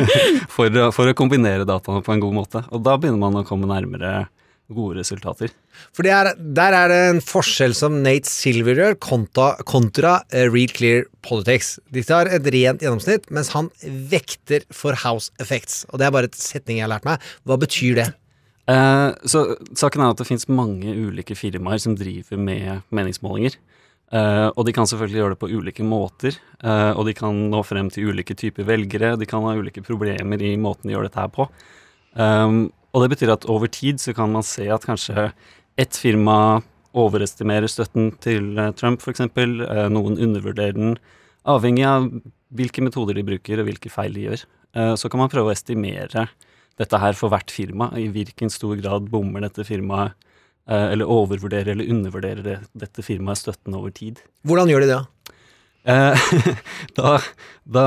[0.54, 2.62] for, for å kombinere dataene på en god måte.
[2.72, 4.26] Og da begynner man å komme nærmere
[4.76, 5.52] gode resultater.
[5.96, 10.48] For det er, der er det en forskjell som Nate Silver gjør, kontra, kontra eh,
[10.48, 11.76] Real Clear Politics.
[11.94, 13.70] De tar et rent gjennomsnitt, mens han
[14.12, 15.82] vekter for house effects.
[15.90, 17.32] Og det er bare et setning jeg har lært meg.
[17.48, 18.08] Hva betyr det?
[18.70, 19.44] Eh, så
[19.74, 23.58] saken er at det finnes mange ulike firmaer som driver med meningsmålinger.
[24.12, 26.36] Eh, og de kan selvfølgelig gjøre det på ulike måter.
[26.62, 29.16] eh, og de kan nå frem til ulike typer velgere.
[29.18, 31.48] De kan ha ulike problemer i måten de gjør dette her på.
[32.12, 35.30] Um, og det betyr at over tid så kan man se at kanskje
[35.80, 36.62] ett firma
[36.92, 39.24] overestimerer støtten til eh, Trump, f.eks.
[39.32, 40.98] Uh, noen undervurderer den.
[41.48, 42.10] Avhengig av
[42.52, 44.42] hvilke metoder de bruker og hvilke feil de gjør.
[44.76, 46.26] Eh, så kan man prøve å estimere
[46.80, 47.90] dette her for hvert firma.
[47.98, 50.16] I hvilken stor grad bommer dette firmaet,
[50.68, 54.22] eh, eller overvurderer eller undervurderer dette firmaet støtten over tid.
[54.46, 55.00] Hvordan gjør de det?
[55.92, 56.28] Eh,
[56.98, 57.16] da,
[57.66, 57.86] da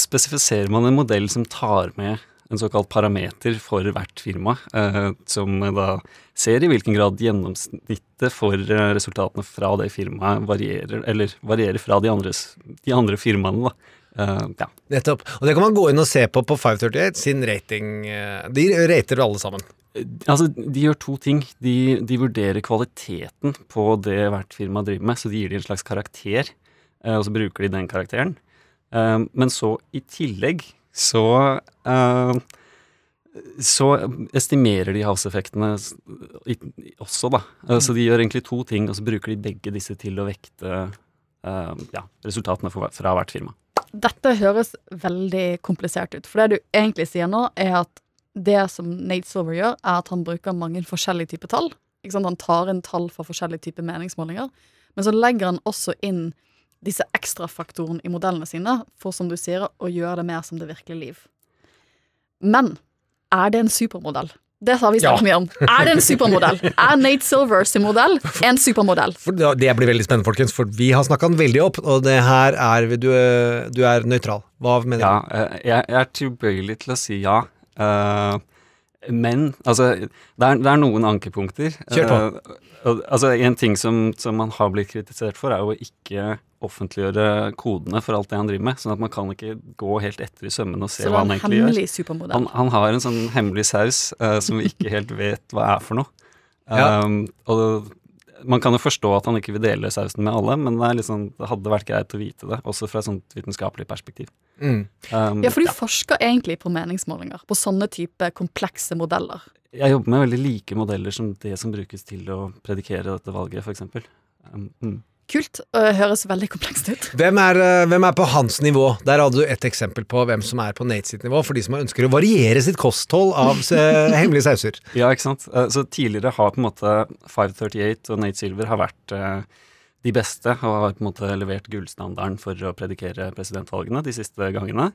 [0.00, 5.60] spesifiserer man en modell som tar med en såkalt parameter for hvert firma, eh, som
[5.76, 5.98] da
[6.36, 12.00] ser i hvilken grad gjennomsnittet for eh, resultatene fra det firmaet varierer, eller varierer fra
[12.04, 12.46] de, andres,
[12.84, 13.70] de andre firmaene.
[13.70, 13.92] Da.
[14.14, 14.68] Uh, ja.
[14.94, 15.24] Nettopp.
[15.40, 18.04] Og det kan man gå inn og se på på 538 sin rating.
[18.54, 19.64] De rater alle sammen.
[20.30, 21.40] Altså, De gjør to ting.
[21.58, 25.66] De, de vurderer kvaliteten på det hvert firma driver med, så de gir de en
[25.66, 26.52] slags karakter,
[27.02, 28.36] og så bruker de den karakteren.
[28.94, 30.62] Men så i tillegg
[30.94, 31.24] så
[31.58, 32.34] uh,
[33.58, 33.86] så
[34.36, 35.72] estimerer de house-effektene
[37.02, 37.40] også, da.
[37.68, 40.26] Eh, Så de gjør egentlig to ting, og så bruker de begge disse til å
[40.28, 40.70] vekte
[41.42, 43.54] eh, ja, resultatene fra hvert firma.
[43.90, 46.26] Dette høres veldig komplisert ut.
[46.26, 48.02] For det du egentlig sier nå, er at
[48.34, 51.72] det som Nate Silver gjør, er at han bruker mange forskjellige typer tall.
[52.14, 54.50] Han tar inn tall fra forskjellige typer meningsmålinger.
[54.94, 56.34] Men så legger han også inn
[56.84, 60.68] disse ekstrafaktorene i modellene sine for, som du sier, å gjøre det mer som det
[60.70, 61.20] virkelige liv.
[62.44, 62.74] Men
[63.34, 64.30] er det en supermodell?
[64.64, 65.24] Det har vi snakket Ja.
[65.26, 65.46] mye om.
[65.60, 66.58] Er det en supermodell?
[66.72, 68.14] Er Nate Silver sin modell
[68.46, 69.12] en supermodell?
[69.60, 72.56] Det blir veldig spennende, folkens, for vi har snakka den veldig opp, og det her
[72.56, 73.10] er Du,
[73.74, 74.42] du er nøytral.
[74.62, 75.04] Hva mener du?
[75.04, 77.42] Ja, jeg, jeg er tilbøyelig til å si ja.
[77.76, 78.38] Uh,
[79.10, 81.74] men altså, det er, det er noen ankepunkter.
[81.92, 82.20] Kjør på.
[82.86, 87.54] Uh, altså, En ting som, som man har blitt kritisert for, er jo ikke offentliggjøre
[87.60, 88.80] kodene for alt det han driver med.
[88.82, 91.38] Sånn at man kan ikke gå helt etter i sømmene og se hva han en
[91.38, 92.28] egentlig gjør.
[92.34, 95.84] Han, han har en sånn hemmelig saus uh, som vi ikke helt vet hva er
[95.84, 96.10] for noe.
[96.64, 97.04] Ja.
[97.04, 97.90] Um, og
[98.48, 101.06] man kan jo forstå at han ikke vil dele sausen med alle, men det, er
[101.06, 104.30] sånn, det hadde vært greit å vite det, også fra et sånt vitenskapelig perspektiv.
[104.60, 104.84] Mm.
[105.10, 109.44] Um, Ja, for du forsker egentlig på meningsmålinger, på sånne type komplekse modeller.
[109.74, 113.64] Jeg jobber med veldig like modeller som det som brukes til å predikere dette valget,
[113.64, 113.84] f.eks.
[114.52, 114.98] Um, mm.
[115.30, 115.60] Kult.
[115.72, 117.06] og høres veldig komplekst ut.
[117.16, 118.98] Hvem er, eh, hvem er på hans nivå?
[119.08, 121.62] Der hadde du et eksempel på hvem som er på Nate sitt nivå, for de
[121.64, 124.78] som ønsker å variere sitt kosthold av eh, hemmelige sauser.
[124.94, 125.48] Ja, ikke sant.
[125.52, 126.94] Eh, Så tidligere har på en måte
[127.32, 129.16] 538 og Nate Silver har vært
[130.04, 134.50] de beste og har på en måte levert gullstandarden for å predikere presidentvalgene de siste
[134.52, 134.90] gangene.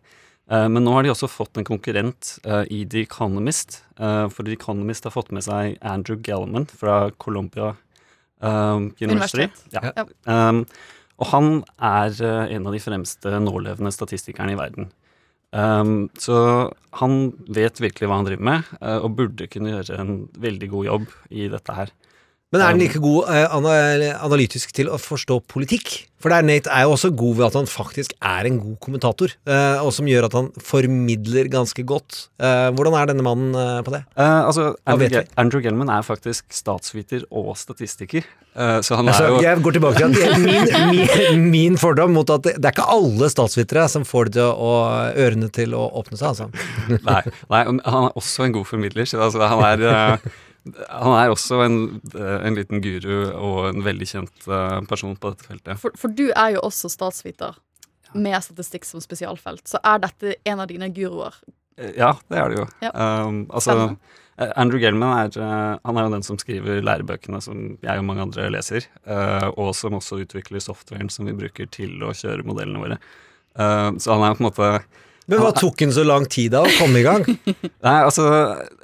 [0.52, 2.36] Eh, Men nå har de også fått en konkurrent
[2.70, 3.82] i The Economist.
[3.98, 7.74] For The Economist har fått med seg Andrew Gellman fra Columbia
[8.40, 9.50] um, University.
[9.50, 9.66] Universitet.
[9.76, 9.94] Ja.
[9.96, 10.50] Ja.
[10.50, 10.64] Um,
[11.20, 11.50] og han
[11.84, 14.88] er eh, en av de fremste nålevende statistikerne i verden.
[15.52, 16.70] Um, så
[17.02, 17.16] han
[17.50, 21.10] vet virkelig hva han driver med, eh, og burde kunne gjøre en veldig god jobb
[21.34, 21.92] i dette her.
[22.50, 25.92] Men er den Um, like god eh, analytisk til å forstå politikk?
[26.20, 29.36] For der Nate er jo også god ved at han faktisk er en god kommentator,
[29.48, 32.26] eh, og som gjør at han formidler ganske godt.
[32.42, 33.54] Eh, hvordan er denne mannen
[33.86, 34.02] på det?
[34.18, 38.26] Altså, Andrew, Andrew Gelman er faktisk statsviter og statistiker.
[38.84, 42.34] Så han Altså, er jo jeg går tilbake til at min, min, min fordom mot
[42.34, 44.74] at det, det er ikke alle statsvitere som får det til å,
[45.22, 46.50] ørene til å åpne seg, altså.
[46.98, 47.22] nei,
[47.54, 49.08] nei, han er også en god formidler.
[49.08, 50.26] Så altså, han, er,
[50.90, 51.80] han er også en,
[52.14, 55.82] eh, en liten guru og en veldig kjent eh, person på dette feltet.
[55.82, 57.58] For, for du er jo også statsviter
[58.18, 59.68] med statistikk som spesialfelt.
[59.70, 61.36] Så er dette en av dine guruer?
[61.78, 62.66] Eh, Ja, det er det jo.
[62.86, 62.94] Ja.
[63.26, 63.96] Um, altså,
[64.56, 68.48] Andrew Gelman er, han er jo den som skriver lærebøkene som jeg og mange andre
[68.54, 73.00] leser, uh, og som også utvikler softwaren som vi bruker til å kjøre modellene våre.
[73.60, 74.72] Uh, så han er på en måte
[75.30, 77.26] Men hva tok den så lang tid da å komme i gang?
[77.86, 78.26] Nei, altså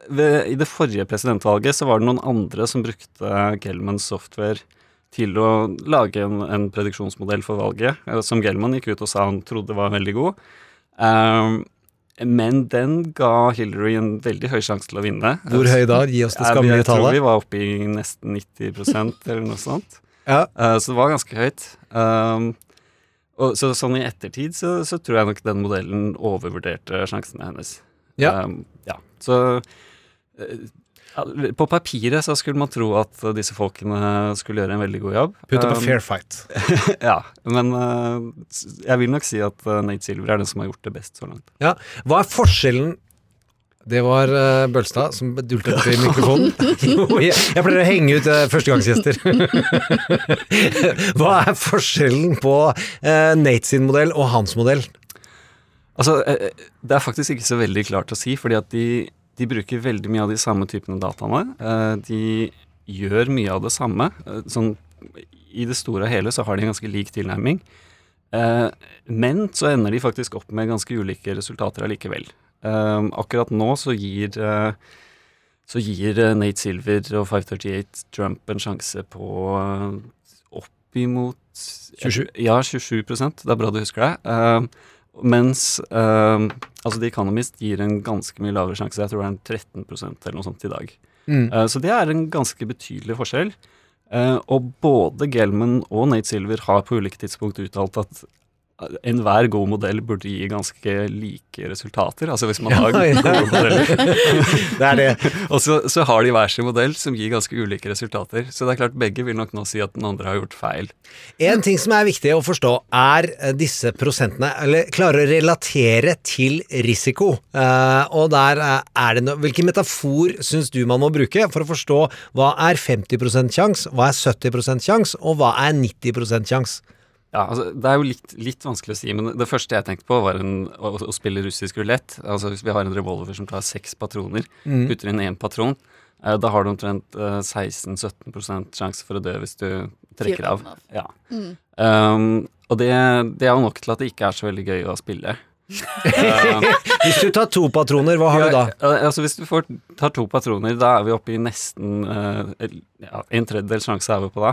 [0.05, 3.31] ved, I det forrige presidentvalget så var det noen andre som brukte
[3.63, 4.61] Gelmans software
[5.15, 5.49] til å
[5.87, 9.77] lage en, en prediksjonsmodell for valget, eh, som Gelman gikk ut og sa han trodde
[9.77, 10.43] var veldig god.
[10.99, 11.63] Um,
[12.19, 15.35] men den ga Hillary en veldig høy sjanse til å vinne.
[15.51, 16.03] Hvor høy da?
[16.07, 16.87] Gi oss det skammelige tallet.
[16.87, 19.99] Jeg tror vi var oppe i nesten 90% eller noe sånt.
[20.25, 20.45] Ja.
[20.57, 21.65] uh, så det var ganske høyt.
[21.91, 22.53] Um,
[23.35, 27.77] og så sånn i ettertid så, så tror jeg nok den modellen overvurderte sjansene hennes.
[28.21, 28.45] Ja.
[28.45, 28.95] Um, ja.
[29.23, 30.65] Så uh,
[31.55, 35.37] på papiret så skulle man tro at disse folkene skulle gjøre en veldig god jobb.
[35.47, 36.41] Put up a Um, fair fight.
[37.09, 38.31] ja, men uh,
[38.83, 41.21] jeg vil nok si at eh, Nate Silver er den som har gjort det best
[41.21, 41.47] så langt.
[41.63, 41.75] Ja.
[42.03, 42.95] Hva er forskjellen
[43.85, 46.53] Det var uh, Bølstad som dulta i mikrofonen.
[47.21, 49.19] jeg, jeg pleier å henge ut uh, førstegangsgjester.
[51.19, 54.81] Hva er forskjellen på uh, Nate sin modell og hans modell?
[56.01, 59.05] Altså, det er faktisk ikke så veldig klart å si, fordi at de,
[59.37, 61.45] de bruker veldig mye av de samme typene dataene.
[62.03, 62.49] De
[62.91, 64.09] gjør mye av det samme.
[64.51, 64.73] Sånn,
[65.55, 67.61] I det store og hele så har de en ganske lik tilnærming.
[69.07, 72.27] Men så ender de faktisk opp med ganske ulike resultater allikevel.
[72.63, 74.71] Eh, Akkurat nå så gir uh,
[75.65, 79.97] så gir eh, Nate Silver og 538 Trump en sjanse på uh,
[80.53, 82.27] oppimot 27?
[82.45, 84.13] Ja, 27 Det er bra du husker det.
[84.29, 84.67] Uh,
[85.23, 86.45] mens eh,
[86.83, 88.99] altså The Economist gir en ganske mye lavere sjanse.
[88.99, 90.91] Jeg tror det er en 13% eller noe sånt i dag.
[91.25, 91.45] Mm.
[91.71, 93.53] Så det er en ganske betydelig forskjell.
[94.51, 98.25] Og både Gelman og Nate Silver har på ulike tidspunkt uttalt at
[99.07, 102.27] enhver god modell burde gi ganske like resultater.
[102.31, 103.21] Altså hvis man har Ja, ja.
[103.23, 103.85] gode modeller.
[104.79, 105.31] Det er det.
[105.47, 108.49] og så, så har de hver sin modell som gir ganske ulike resultater.
[108.51, 110.89] Så det er klart begge vil nok nå si at den andre har gjort feil.
[111.39, 116.17] En ting som er viktig å forstå, er eh, disse prosentene, eller klare å relatere
[116.27, 117.31] til risiko.
[117.55, 121.63] Eh, og der eh, er det noe Hvilken metafor syns du man må bruke for
[121.63, 122.01] å forstå
[122.35, 126.94] hva er 50 sjanse, hva er 70 sjanse, og hva er 90 sjanse?
[127.35, 130.07] Ja, altså, Det er jo litt, litt vanskelig å si, men det første jeg tenkte
[130.07, 132.15] på, var en, å, å spille russisk rulett.
[132.23, 134.85] Altså, hvis vi har en revolver som tar seks patroner, Mm.
[134.89, 135.75] putter inn én patron,
[136.23, 139.67] eh, da har du omtrent eh, 16-17% sjanse for å dø hvis du
[140.15, 140.63] trekker av.
[140.95, 141.05] Ja.
[141.31, 141.49] Mm.
[141.77, 142.29] Um,
[142.71, 142.89] og det,
[143.37, 145.35] det er jo nok til at det ikke er så veldig gøy å spille.
[146.05, 146.61] Eh,
[147.01, 148.89] Hvis du tar to patroner, hva har ja, du da?
[149.07, 149.63] Altså Hvis du får,
[149.97, 154.21] tar to patroner, da er vi oppe i nesten eh, ja, en tredjedel sjanse er
[154.27, 154.51] vi på da.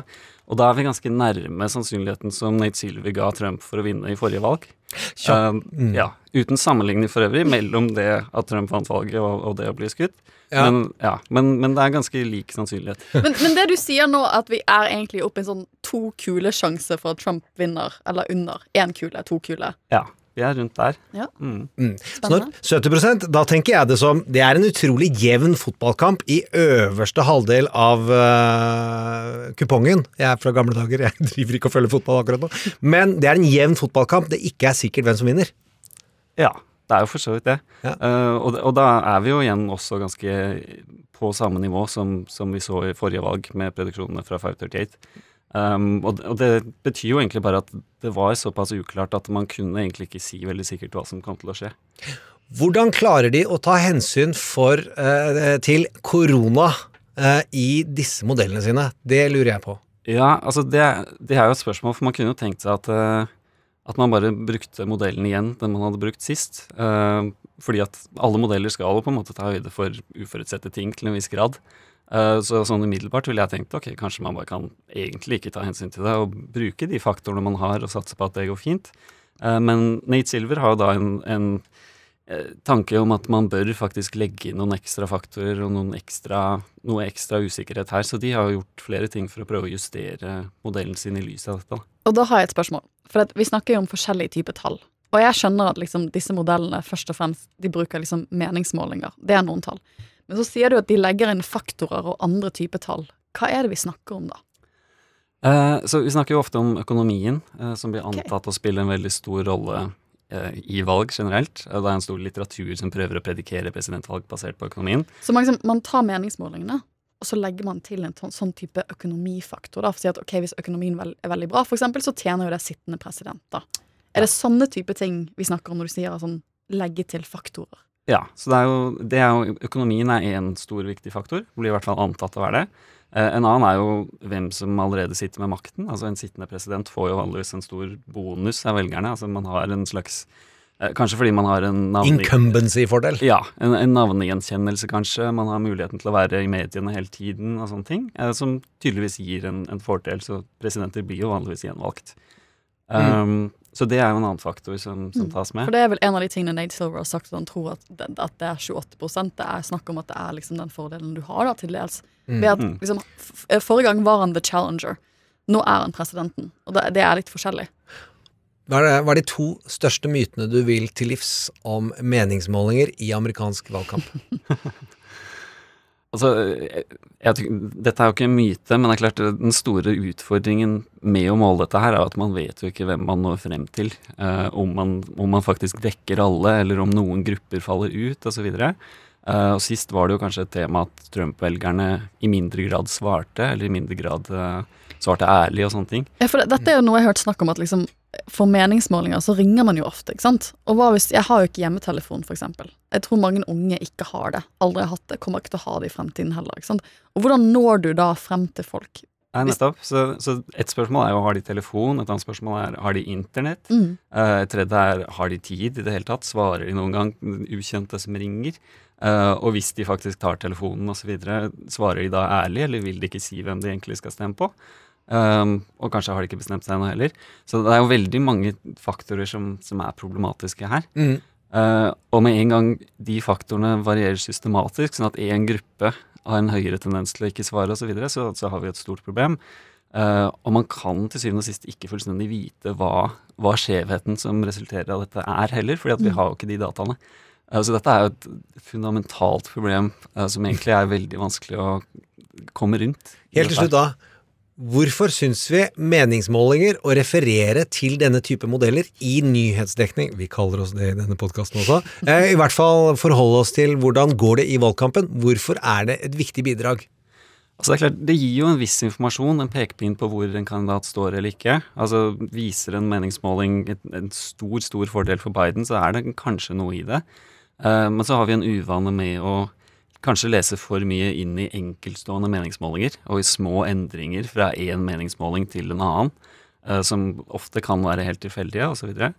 [0.50, 4.10] Og da er vi ganske nærme sannsynligheten som Nate Silver ga Trump for å vinne
[4.12, 4.66] i forrige valg.
[5.26, 5.48] Ja.
[5.48, 5.94] Um, Mm.
[5.96, 9.74] Ja, Uten sammenligning for øvrig mellom det at Trump vant valget og, og det å
[9.76, 10.14] bli skutt.
[10.52, 10.64] Ja.
[10.68, 13.00] Men, ja, men, men det er ganske lik sannsynlighet.
[13.24, 16.10] Men, men det du sier nå, at vi er egentlig oppe i en sånn to
[16.20, 18.60] kule-sjanse for at Trump vinner, eller under.
[18.76, 19.72] Én kule, to kule.
[19.92, 20.02] Ja,
[20.36, 20.96] vi er rundt der.
[21.16, 21.26] Ja.
[21.38, 21.68] Mm.
[21.76, 21.92] Mm.
[22.00, 26.40] Så når 70% da tenker jeg det som Det er en utrolig jevn fotballkamp i
[26.56, 30.06] øverste halvdel av uh, kupongen.
[30.20, 32.52] Jeg er fra gamle dager, jeg driver ikke og følger fotball akkurat nå.
[32.80, 35.52] Men det er en jevn fotballkamp det ikke er sikkert hvem som vinner.
[36.40, 36.54] Ja,
[36.88, 37.58] det er jo for så vidt det.
[37.84, 37.96] Ja.
[38.00, 40.38] Uh, og, og da er vi jo igjen også ganske
[41.22, 44.96] på samme nivå som, som vi så i forrige valg med prediksjonene fra 538.
[45.52, 46.50] Um, og, det- og det
[46.86, 47.68] betyr jo egentlig bare at
[48.00, 51.36] det var såpass uklart at man kunne egentlig ikke si veldig sikkert hva som kom
[51.36, 51.72] til å skje.
[52.56, 56.70] Hvordan klarer de å ta hensyn for, uh, til korona
[57.18, 58.88] uh, i disse modellene sine?
[59.04, 59.76] Det lurer jeg på.
[60.08, 60.82] Ja, altså det,
[61.20, 63.28] det er jo et spørsmål, for man kunne jo tenkt seg at, uh,
[63.88, 66.64] at man bare brukte modellen igjen, den man hadde brukt sist.
[67.62, 71.10] Fordi at alle modeller skal jo på en måte ta høyde for uforutsette ting til
[71.10, 71.58] en viss grad.
[72.12, 75.64] Eh, så sånn umiddelbart ville jeg tenkt ok, kanskje man bare kan egentlig ikke ta
[75.64, 78.60] hensyn til det, og bruke de faktorene man har, og satse på at det går
[78.60, 78.92] fint.
[79.40, 81.48] Eh, men Nate Silver har jo da en, en
[82.28, 86.60] eh, tanke om at man bør faktisk legge inn noen ekstra faktorer og noen ekstra,
[86.88, 89.72] noe ekstra usikkerhet her, så de har jo gjort flere ting for å prøve å
[89.72, 91.80] justere modellen sin i lys av dette.
[92.04, 92.86] Og da har jeg et spørsmål.
[93.12, 94.82] For vi snakker jo om forskjellige typer tall.
[95.12, 99.12] Og jeg skjønner at liksom, disse modellene først og fremst de bruker liksom meningsmålinger.
[99.20, 99.80] Det er noen tall.
[100.32, 103.02] Men så sier du at de legger inn faktorer og andre typer tall.
[103.36, 104.38] Hva er det vi snakker om da?
[105.44, 108.88] Eh, så vi snakker jo ofte om økonomien, eh, som blir antatt å spille en
[108.88, 109.82] veldig stor rolle
[110.32, 111.66] eh, i valg generelt.
[111.66, 115.04] Eh, det er en stor litteratur som prøver å predikere presidentvalg basert på økonomien.
[115.20, 116.80] Så man, liksom, man tar meningsmålingene,
[117.20, 119.84] og så legger man til en sånn, sånn type økonomifaktor.
[119.84, 122.48] Da, for å si at ok, Hvis økonomien er veldig bra, for eksempel, så tjener
[122.48, 123.44] jo det sittende president.
[123.52, 123.66] da.
[124.16, 126.40] Er det sånne type ting vi snakker om når du sier sånn
[126.72, 127.84] legge til faktorer?
[128.10, 131.44] Ja, så det er jo, det er jo Økonomien er én stor viktig faktor.
[131.58, 132.88] Blir i hvert fall antatt å være det.
[133.12, 133.90] Eh, en annen er jo
[134.26, 135.86] hvem som allerede sitter med makten.
[135.86, 139.12] Altså En sittende president får jo vanligvis en stor bonus av velgerne.
[139.12, 140.24] Altså Man har en slags
[140.80, 141.84] eh, Kanskje fordi man har en.
[142.08, 143.20] Incumbency-fordel.
[143.22, 145.30] Ja, en, en navnegjenkjennelse kanskje.
[145.30, 148.08] Man har muligheten til å være i mediene hele tiden og sånne ting.
[148.18, 152.16] Eh, som tydeligvis gir en, en fordel, så presidenter blir jo vanligvis gjenvalgt.
[152.92, 155.64] Um, Så det er jo en annen faktor som, som tas med.
[155.64, 157.70] For det er vel en av de tingene Nate Silver har sagt, at han tror
[157.72, 160.68] at det, at det er 28% Det er snakk om at det er liksom den
[160.74, 162.02] fordelen du har da til dels.
[162.28, 162.40] Mm.
[162.42, 162.74] Ved at, Mm.
[162.82, 163.00] liksom,
[163.64, 164.98] Forrige gang var han the challenger.
[165.48, 166.50] Nå er han presidenten.
[166.68, 167.64] Og det, det er litt forskjellig.
[168.70, 172.92] Hva er, det, hva er de to største mytene du vil til livs om meningsmålinger
[173.02, 174.04] i amerikansk valgkamp?
[176.12, 176.30] Altså,
[177.24, 180.74] jeg, dette er jo ikke en myte, men det er klart eh, den store utfordringen
[181.00, 183.64] med å måle dette her, er at man vet jo ikke hvem man når frem
[183.72, 183.88] til.
[184.18, 188.50] eh, om, man, om man faktisk dekker alle, eller om noen grupper faller ut, osv.
[189.22, 191.88] Uh, og sist var det jo kanskje et tema at Trump-velgerne
[192.26, 196.06] i mindre grad svarte, eller i mindre grad eh, svarte ærlig og sånne ting.
[196.22, 197.84] Ja, for det, dette er jo noe jeg har hørt snakk om, at liksom,
[198.30, 200.50] for meningsmålinger så ringer man jo ofte, ikke sant?
[200.70, 202.72] Og hva hvis Jeg har jo ikke hjemmetelefon, eksempel.
[202.92, 204.42] Jeg tror mange unge ikke har det.
[204.64, 205.20] Aldri har hatt det.
[205.22, 206.60] Kommer ikke til å ha det i fremtiden heller.
[206.60, 206.92] ikke sant?
[207.16, 209.04] Og hvordan når du da frem til folk?
[209.32, 209.78] Nei, nettopp.
[209.80, 213.04] Så, så et spørsmål er jo har de telefon, et annet spørsmål er har de
[213.08, 213.64] internett.
[213.72, 213.94] Mm.
[214.12, 217.14] Eh, et tredje er har de tid i det hele tatt, svarer de noen gang
[217.48, 218.58] ukjente som ringer.
[219.02, 221.14] Eh, og hvis de faktisk tar telefonen osv.,
[221.72, 224.52] svarer de da ærlig, eller vil de ikke si hvem de egentlig skal stemme på?
[225.12, 227.12] Um, og kanskje har de ikke bestemt seg ennå heller.
[227.44, 230.86] Så det er jo veldig mange faktorer som, som er problematiske her.
[230.96, 231.18] Mm.
[231.52, 236.48] Uh, og med en gang de faktorene varierer systematisk, sånn at én gruppe har en
[236.54, 239.02] høyere tendens til å ikke svare osv., så, videre, så så har vi et stort
[239.04, 239.36] problem.
[239.92, 244.40] Uh, og man kan til syvende og sist ikke fullstendig vite hva, hva skjevheten som
[244.48, 246.16] resulterer av dette er heller, fordi at vi Mm.
[246.16, 246.96] har jo ikke de dataene.
[247.52, 248.30] Uh, så dette er jo et
[248.70, 251.68] fundamentalt problem som egentlig er veldig vanskelig å
[252.56, 253.12] komme rundt.
[253.36, 253.84] Helt til slutt da.
[254.62, 260.74] Hvorfor syns vi meningsmålinger å referere til denne type modeller i nyhetsdekning, vi kaller oss
[260.76, 264.44] det i denne podkasten også, eh, i hvert fall forholde oss til hvordan går det
[264.52, 266.84] i valgkampen, hvorfor er det et viktig bidrag?
[267.58, 270.46] Altså det, er klart, det gir jo en viss informasjon, en pekepinn på hvor en
[270.46, 271.58] kandidat står eller ikke.
[271.74, 276.76] Altså Viser en meningsmåling en stor, stor fordel for Biden, så er det kanskje noe
[276.78, 277.02] i det.
[277.64, 279.50] Eh, men så har vi en uvane med å
[280.04, 285.48] kanskje lese for mye inn i enkeltstående meningsmålinger, og i små endringer fra én meningsmåling
[285.52, 286.12] til en annen,
[286.66, 289.12] eh, som ofte kan være helt tilfeldige, osv.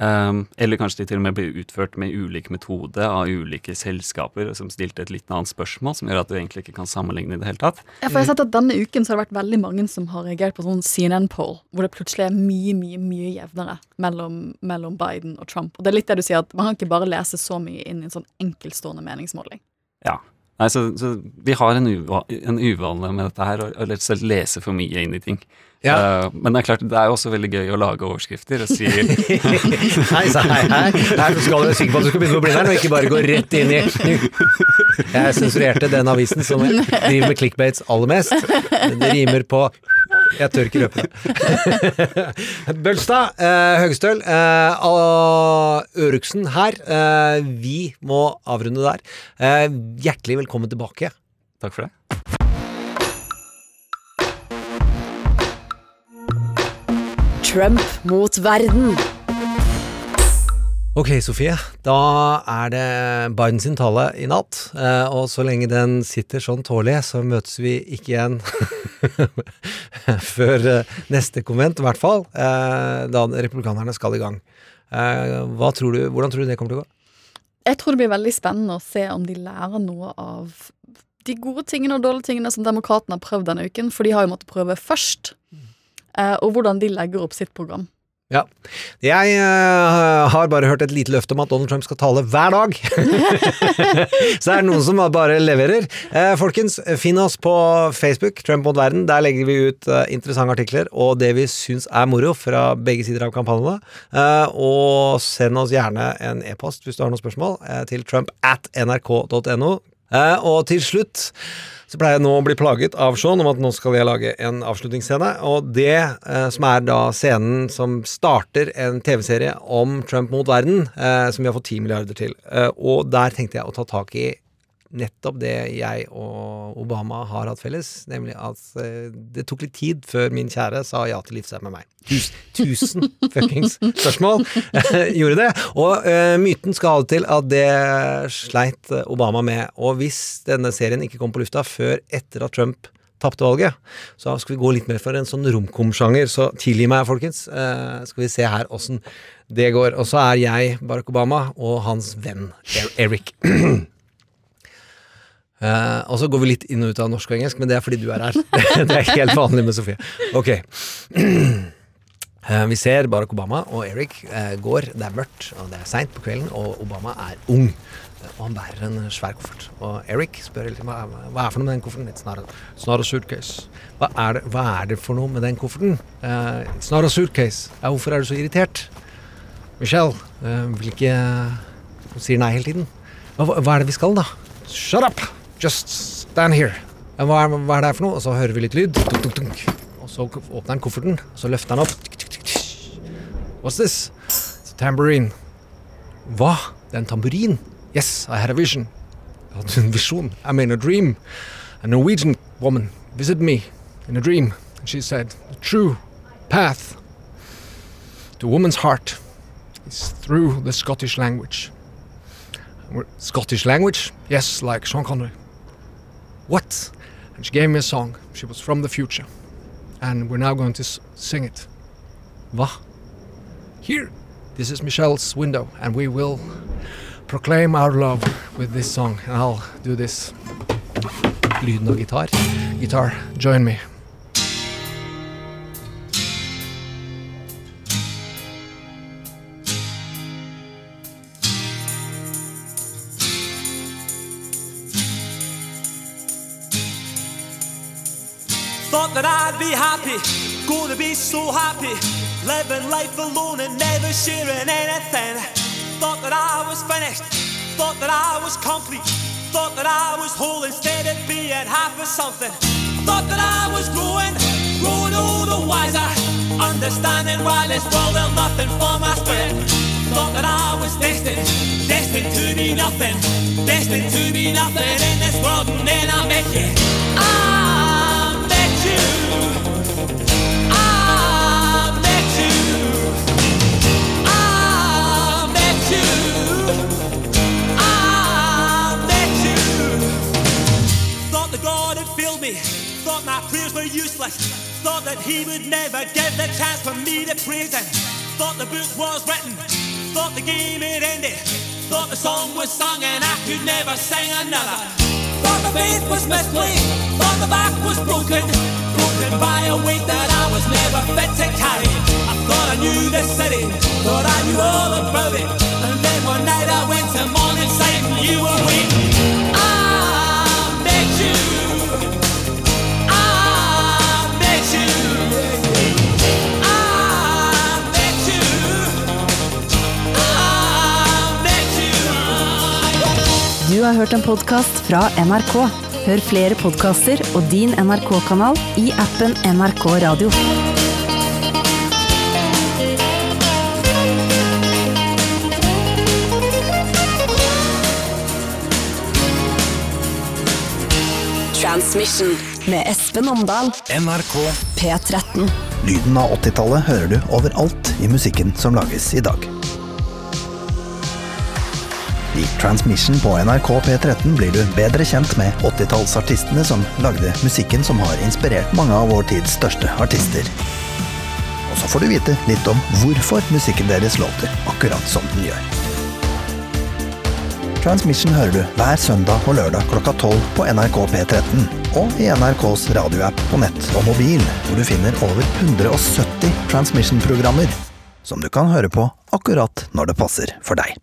[0.00, 4.48] Um, eller kanskje de til og med blir utført med ulik metode av ulike selskaper
[4.56, 7.40] som stilte et litt annet spørsmål, som gjør at du egentlig ikke kan sammenligne i
[7.42, 7.82] det hele tatt.
[8.00, 10.08] Ja, for jeg har sett at Denne uken så har det vært veldig mange som
[10.14, 14.96] har reagert på sånn CNN-poll, hvor det plutselig er mye mye, mye jevnere mellom, mellom
[15.00, 15.76] Biden og Trump.
[15.76, 17.84] Og det er litt det du sier, at Man kan ikke bare lese så mye
[17.84, 19.60] inn i en sånn enkeltstående meningsmåling.
[20.06, 20.18] Ja.
[20.60, 24.04] Nei, så, så vi har en, uva, en uvane med dette her, å rett og
[24.04, 25.40] slett lese for mye inn i ting.
[25.80, 25.94] Ja.
[25.96, 28.68] Uh, men det er klart, det er jo også veldig gøy å lage overskrifter og
[28.68, 30.90] si Hei, hei, hei.
[30.92, 33.08] Her skal du være sikker på at du skal begynne på Blindern, og ikke bare
[33.08, 33.80] gå rett inn i
[35.14, 38.36] Jeg sensurerte den avisen som driver med clickbaits aller mest.
[38.36, 39.64] Det rimer på
[40.38, 41.10] Jeg tør ikke røpe det.
[42.84, 46.78] Bølstad, eh, Høgestøl, eh, og Øruksen her.
[46.86, 49.02] Eh, vi må avrunde der.
[49.40, 49.66] Eh,
[50.04, 51.10] hjertelig velkommen tilbake.
[51.60, 51.90] Takk for det.
[57.50, 58.94] Trump mot verden.
[61.00, 61.54] Ok, Sofie.
[61.80, 61.94] Da
[62.44, 62.86] er det
[63.32, 64.58] Biden sin tale i natt.
[64.76, 68.34] Eh, og så lenge den sitter sånn tålelig, så møtes vi ikke igjen
[70.34, 72.26] før eh, neste konvent, i hvert fall.
[72.36, 74.36] Eh, da republikanerne skal i gang.
[74.90, 76.90] Tror du, hvordan tror du det kommer til å gå?
[77.70, 80.66] Jeg tror det blir veldig spennende å se om de lærer noe av
[81.24, 84.28] de gode tingene og dårlige tingene som demokratene har prøvd denne uken, for de har
[84.28, 85.32] jo måttet prøve først.
[86.42, 87.88] Og hvordan de legger opp sitt program.
[88.30, 88.44] Ja.
[89.02, 92.54] Jeg uh, har bare hørt et lite løfte om at Donald Trump skal tale hver
[92.54, 92.76] dag.
[94.40, 95.88] så det er noen som bare leverer.
[96.14, 97.52] Uh, folkens, finn oss på
[97.96, 99.08] Facebook, Trump mot verden.
[99.10, 103.08] Der legger vi ut uh, interessante artikler og det vi syns er moro fra begge
[103.08, 103.80] sider av kampanjene.
[104.54, 107.58] Og send oss gjerne en e-post hvis du har noen spørsmål
[107.90, 109.80] til trump at nrk.no.
[110.10, 111.30] Eh, og til slutt
[111.90, 114.34] så pleier jeg nå å bli plaget av Sean om at nå skal jeg lage
[114.38, 115.32] en avslutningsscene.
[115.46, 120.84] Og det eh, som er da scenen som starter en TV-serie om Trump mot verden,
[120.94, 122.36] eh, som vi har fått 10 milliarder til.
[122.46, 124.28] Eh, og der tenkte jeg å ta tak i
[124.90, 130.06] nettopp det jeg og Obama har hatt felles, nemlig at eh, det tok litt tid
[130.08, 131.88] før min kjære sa ja til å gifte seg med meg.
[132.08, 134.44] Tus, tusen fuckings spørsmål
[135.18, 135.50] gjorde det.
[135.76, 137.66] Og uh, myten skal holde til at det
[138.34, 139.68] sleit Obama med.
[139.78, 143.76] Og hvis denne serien ikke kom på lufta før etter at Trump tapte valget,
[144.16, 146.30] så skal vi gå litt mer for en sånn romkom-sjanger.
[146.32, 147.44] Så tilgi meg, folkens.
[147.52, 149.02] Uh, skal vi se her åssen
[149.50, 149.94] det går.
[149.98, 152.50] Og så er jeg Barack Obama og hans venn
[152.98, 153.34] Eric.
[155.60, 157.76] Eh, og så går vi litt inn og ut av norsk og engelsk, men det
[157.76, 158.36] er fordi du er her.
[158.88, 160.00] det er helt vanlig med Sofie.
[160.36, 160.54] Ok.
[162.40, 164.94] Uh, vi ser Barack Obama og Eric uh, går.
[164.96, 167.68] Det er mørkt, og det er seint på kvelden, og Obama er ung.
[168.38, 169.66] Og han bærer en svær koffert.
[169.84, 172.08] Og Eric spør hele tiden hva, hva er for noe med den kofferten.
[172.08, 172.44] It's not a,
[172.74, 173.68] it's not a suitcase.
[174.00, 175.96] Hva er, det, hva er det for noe med den kofferten?
[176.20, 177.72] It's not a suitcase.
[177.80, 178.86] Ja, hvorfor er du så irritert?
[179.80, 180.16] Michelle,
[180.76, 181.14] vil ikke
[182.10, 182.88] Hun sier nei hele tiden.
[183.38, 184.26] Hva, hva er det vi skal, da?
[184.68, 185.39] Shut up!
[185.60, 186.72] Just stand here.
[187.20, 188.16] Hva, er, hva er det her for noe?
[188.16, 188.94] Og så hører vi litt lyd.
[188.96, 189.64] Tunk, tunk, tunk.
[190.00, 191.92] Og så åpner han kofferten, og så løfter han opp.
[193.60, 194.08] What's this?
[194.24, 195.34] It's a tambourine.
[196.38, 196.54] Hva?
[196.88, 197.58] Det er en tamburin?
[197.92, 198.88] Yes, I had a vision.
[199.50, 200.30] Jeg hadde en visjon.
[200.48, 201.16] I mean a dream.
[201.82, 203.64] A Norwegian woman visited me
[204.08, 204.54] in a dream.
[204.78, 205.98] And she said, the true
[206.48, 206.96] path
[208.38, 209.18] to a woman's heart
[209.86, 211.70] is through the Scottish language.
[213.18, 214.10] Scottish language?
[214.30, 215.32] Yes, like Sean Connery.
[216.50, 216.90] What?
[217.36, 218.16] And she gave me a song.
[218.32, 219.24] She was from the future.
[220.02, 220.84] And we're now going to
[221.14, 221.68] sing it.
[222.52, 222.68] Hva?
[223.80, 224.10] Here,
[224.56, 226.40] this is Michelle's window, and we will
[227.28, 228.24] proclaim our love
[228.58, 229.20] with this song.
[229.26, 230.32] And I'll do this.
[231.62, 232.28] Lyden av gitar.
[232.80, 233.78] Guitar, join me.
[249.72, 250.18] Happy,
[250.66, 251.94] gonna be so happy.
[252.46, 255.36] Living life alone and never sharing anything.
[256.00, 257.22] Thought that I was finished,
[257.76, 259.04] thought that I was complete.
[259.52, 262.52] Thought that I was whole instead of being half of something.
[263.02, 264.30] Thought that I was growing,
[264.78, 266.06] growing older, wiser.
[266.54, 269.50] Understanding why this world held nothing for my spirit.
[270.14, 271.42] Thought that I was destined,
[271.88, 273.16] destined to be nothing.
[273.66, 276.70] Destined to be nothing in this world, and then I met you.
[277.18, 279.49] I met you.
[295.10, 297.86] That He would never give the chance for me to Him.
[298.38, 299.58] Thought the book was written.
[300.14, 301.34] Thought the game had ended.
[301.90, 304.78] Thought the song was sung and I could never sing another.
[305.42, 306.86] Thought the faith was misplaced.
[307.18, 308.46] Thought the back was broken.
[308.94, 311.90] Broken by a weight that I was never fit to carry.
[312.30, 313.66] I thought I knew the city.
[314.06, 315.48] Thought I knew all about it.
[315.90, 319.58] And then one night I went to morning sight and you were waiting.
[319.58, 319.79] I
[333.80, 335.54] Du har hørt en podkast fra NRK.
[336.04, 340.28] Hør flere podkaster og din NRK-kanal i appen NRK Radio.
[351.56, 352.36] Transmission
[352.68, 353.72] med Espen Omdal.
[353.96, 354.36] NRK
[354.76, 355.48] P13.
[355.88, 359.48] Lyden av 80-tallet hører du overalt i musikken som lages i dag.
[362.36, 367.98] I Transmission på NRK P13 blir du bedre kjent med 80-tallsartistene som lagde musikken som
[367.98, 370.46] har inspirert mange av vår tids største artister.
[371.72, 375.66] Og så får du vite litt om hvorfor musikken deres låter akkurat som den gjør.
[377.80, 381.68] Transmission hører du hver søndag og lørdag klokka 12 på NRK P13
[381.98, 387.78] og i NRKs radioapp på nett og mobil, hvor du finner over 170 Transmission-programmer
[388.22, 391.00] som du kan høre på akkurat når det passer for deg.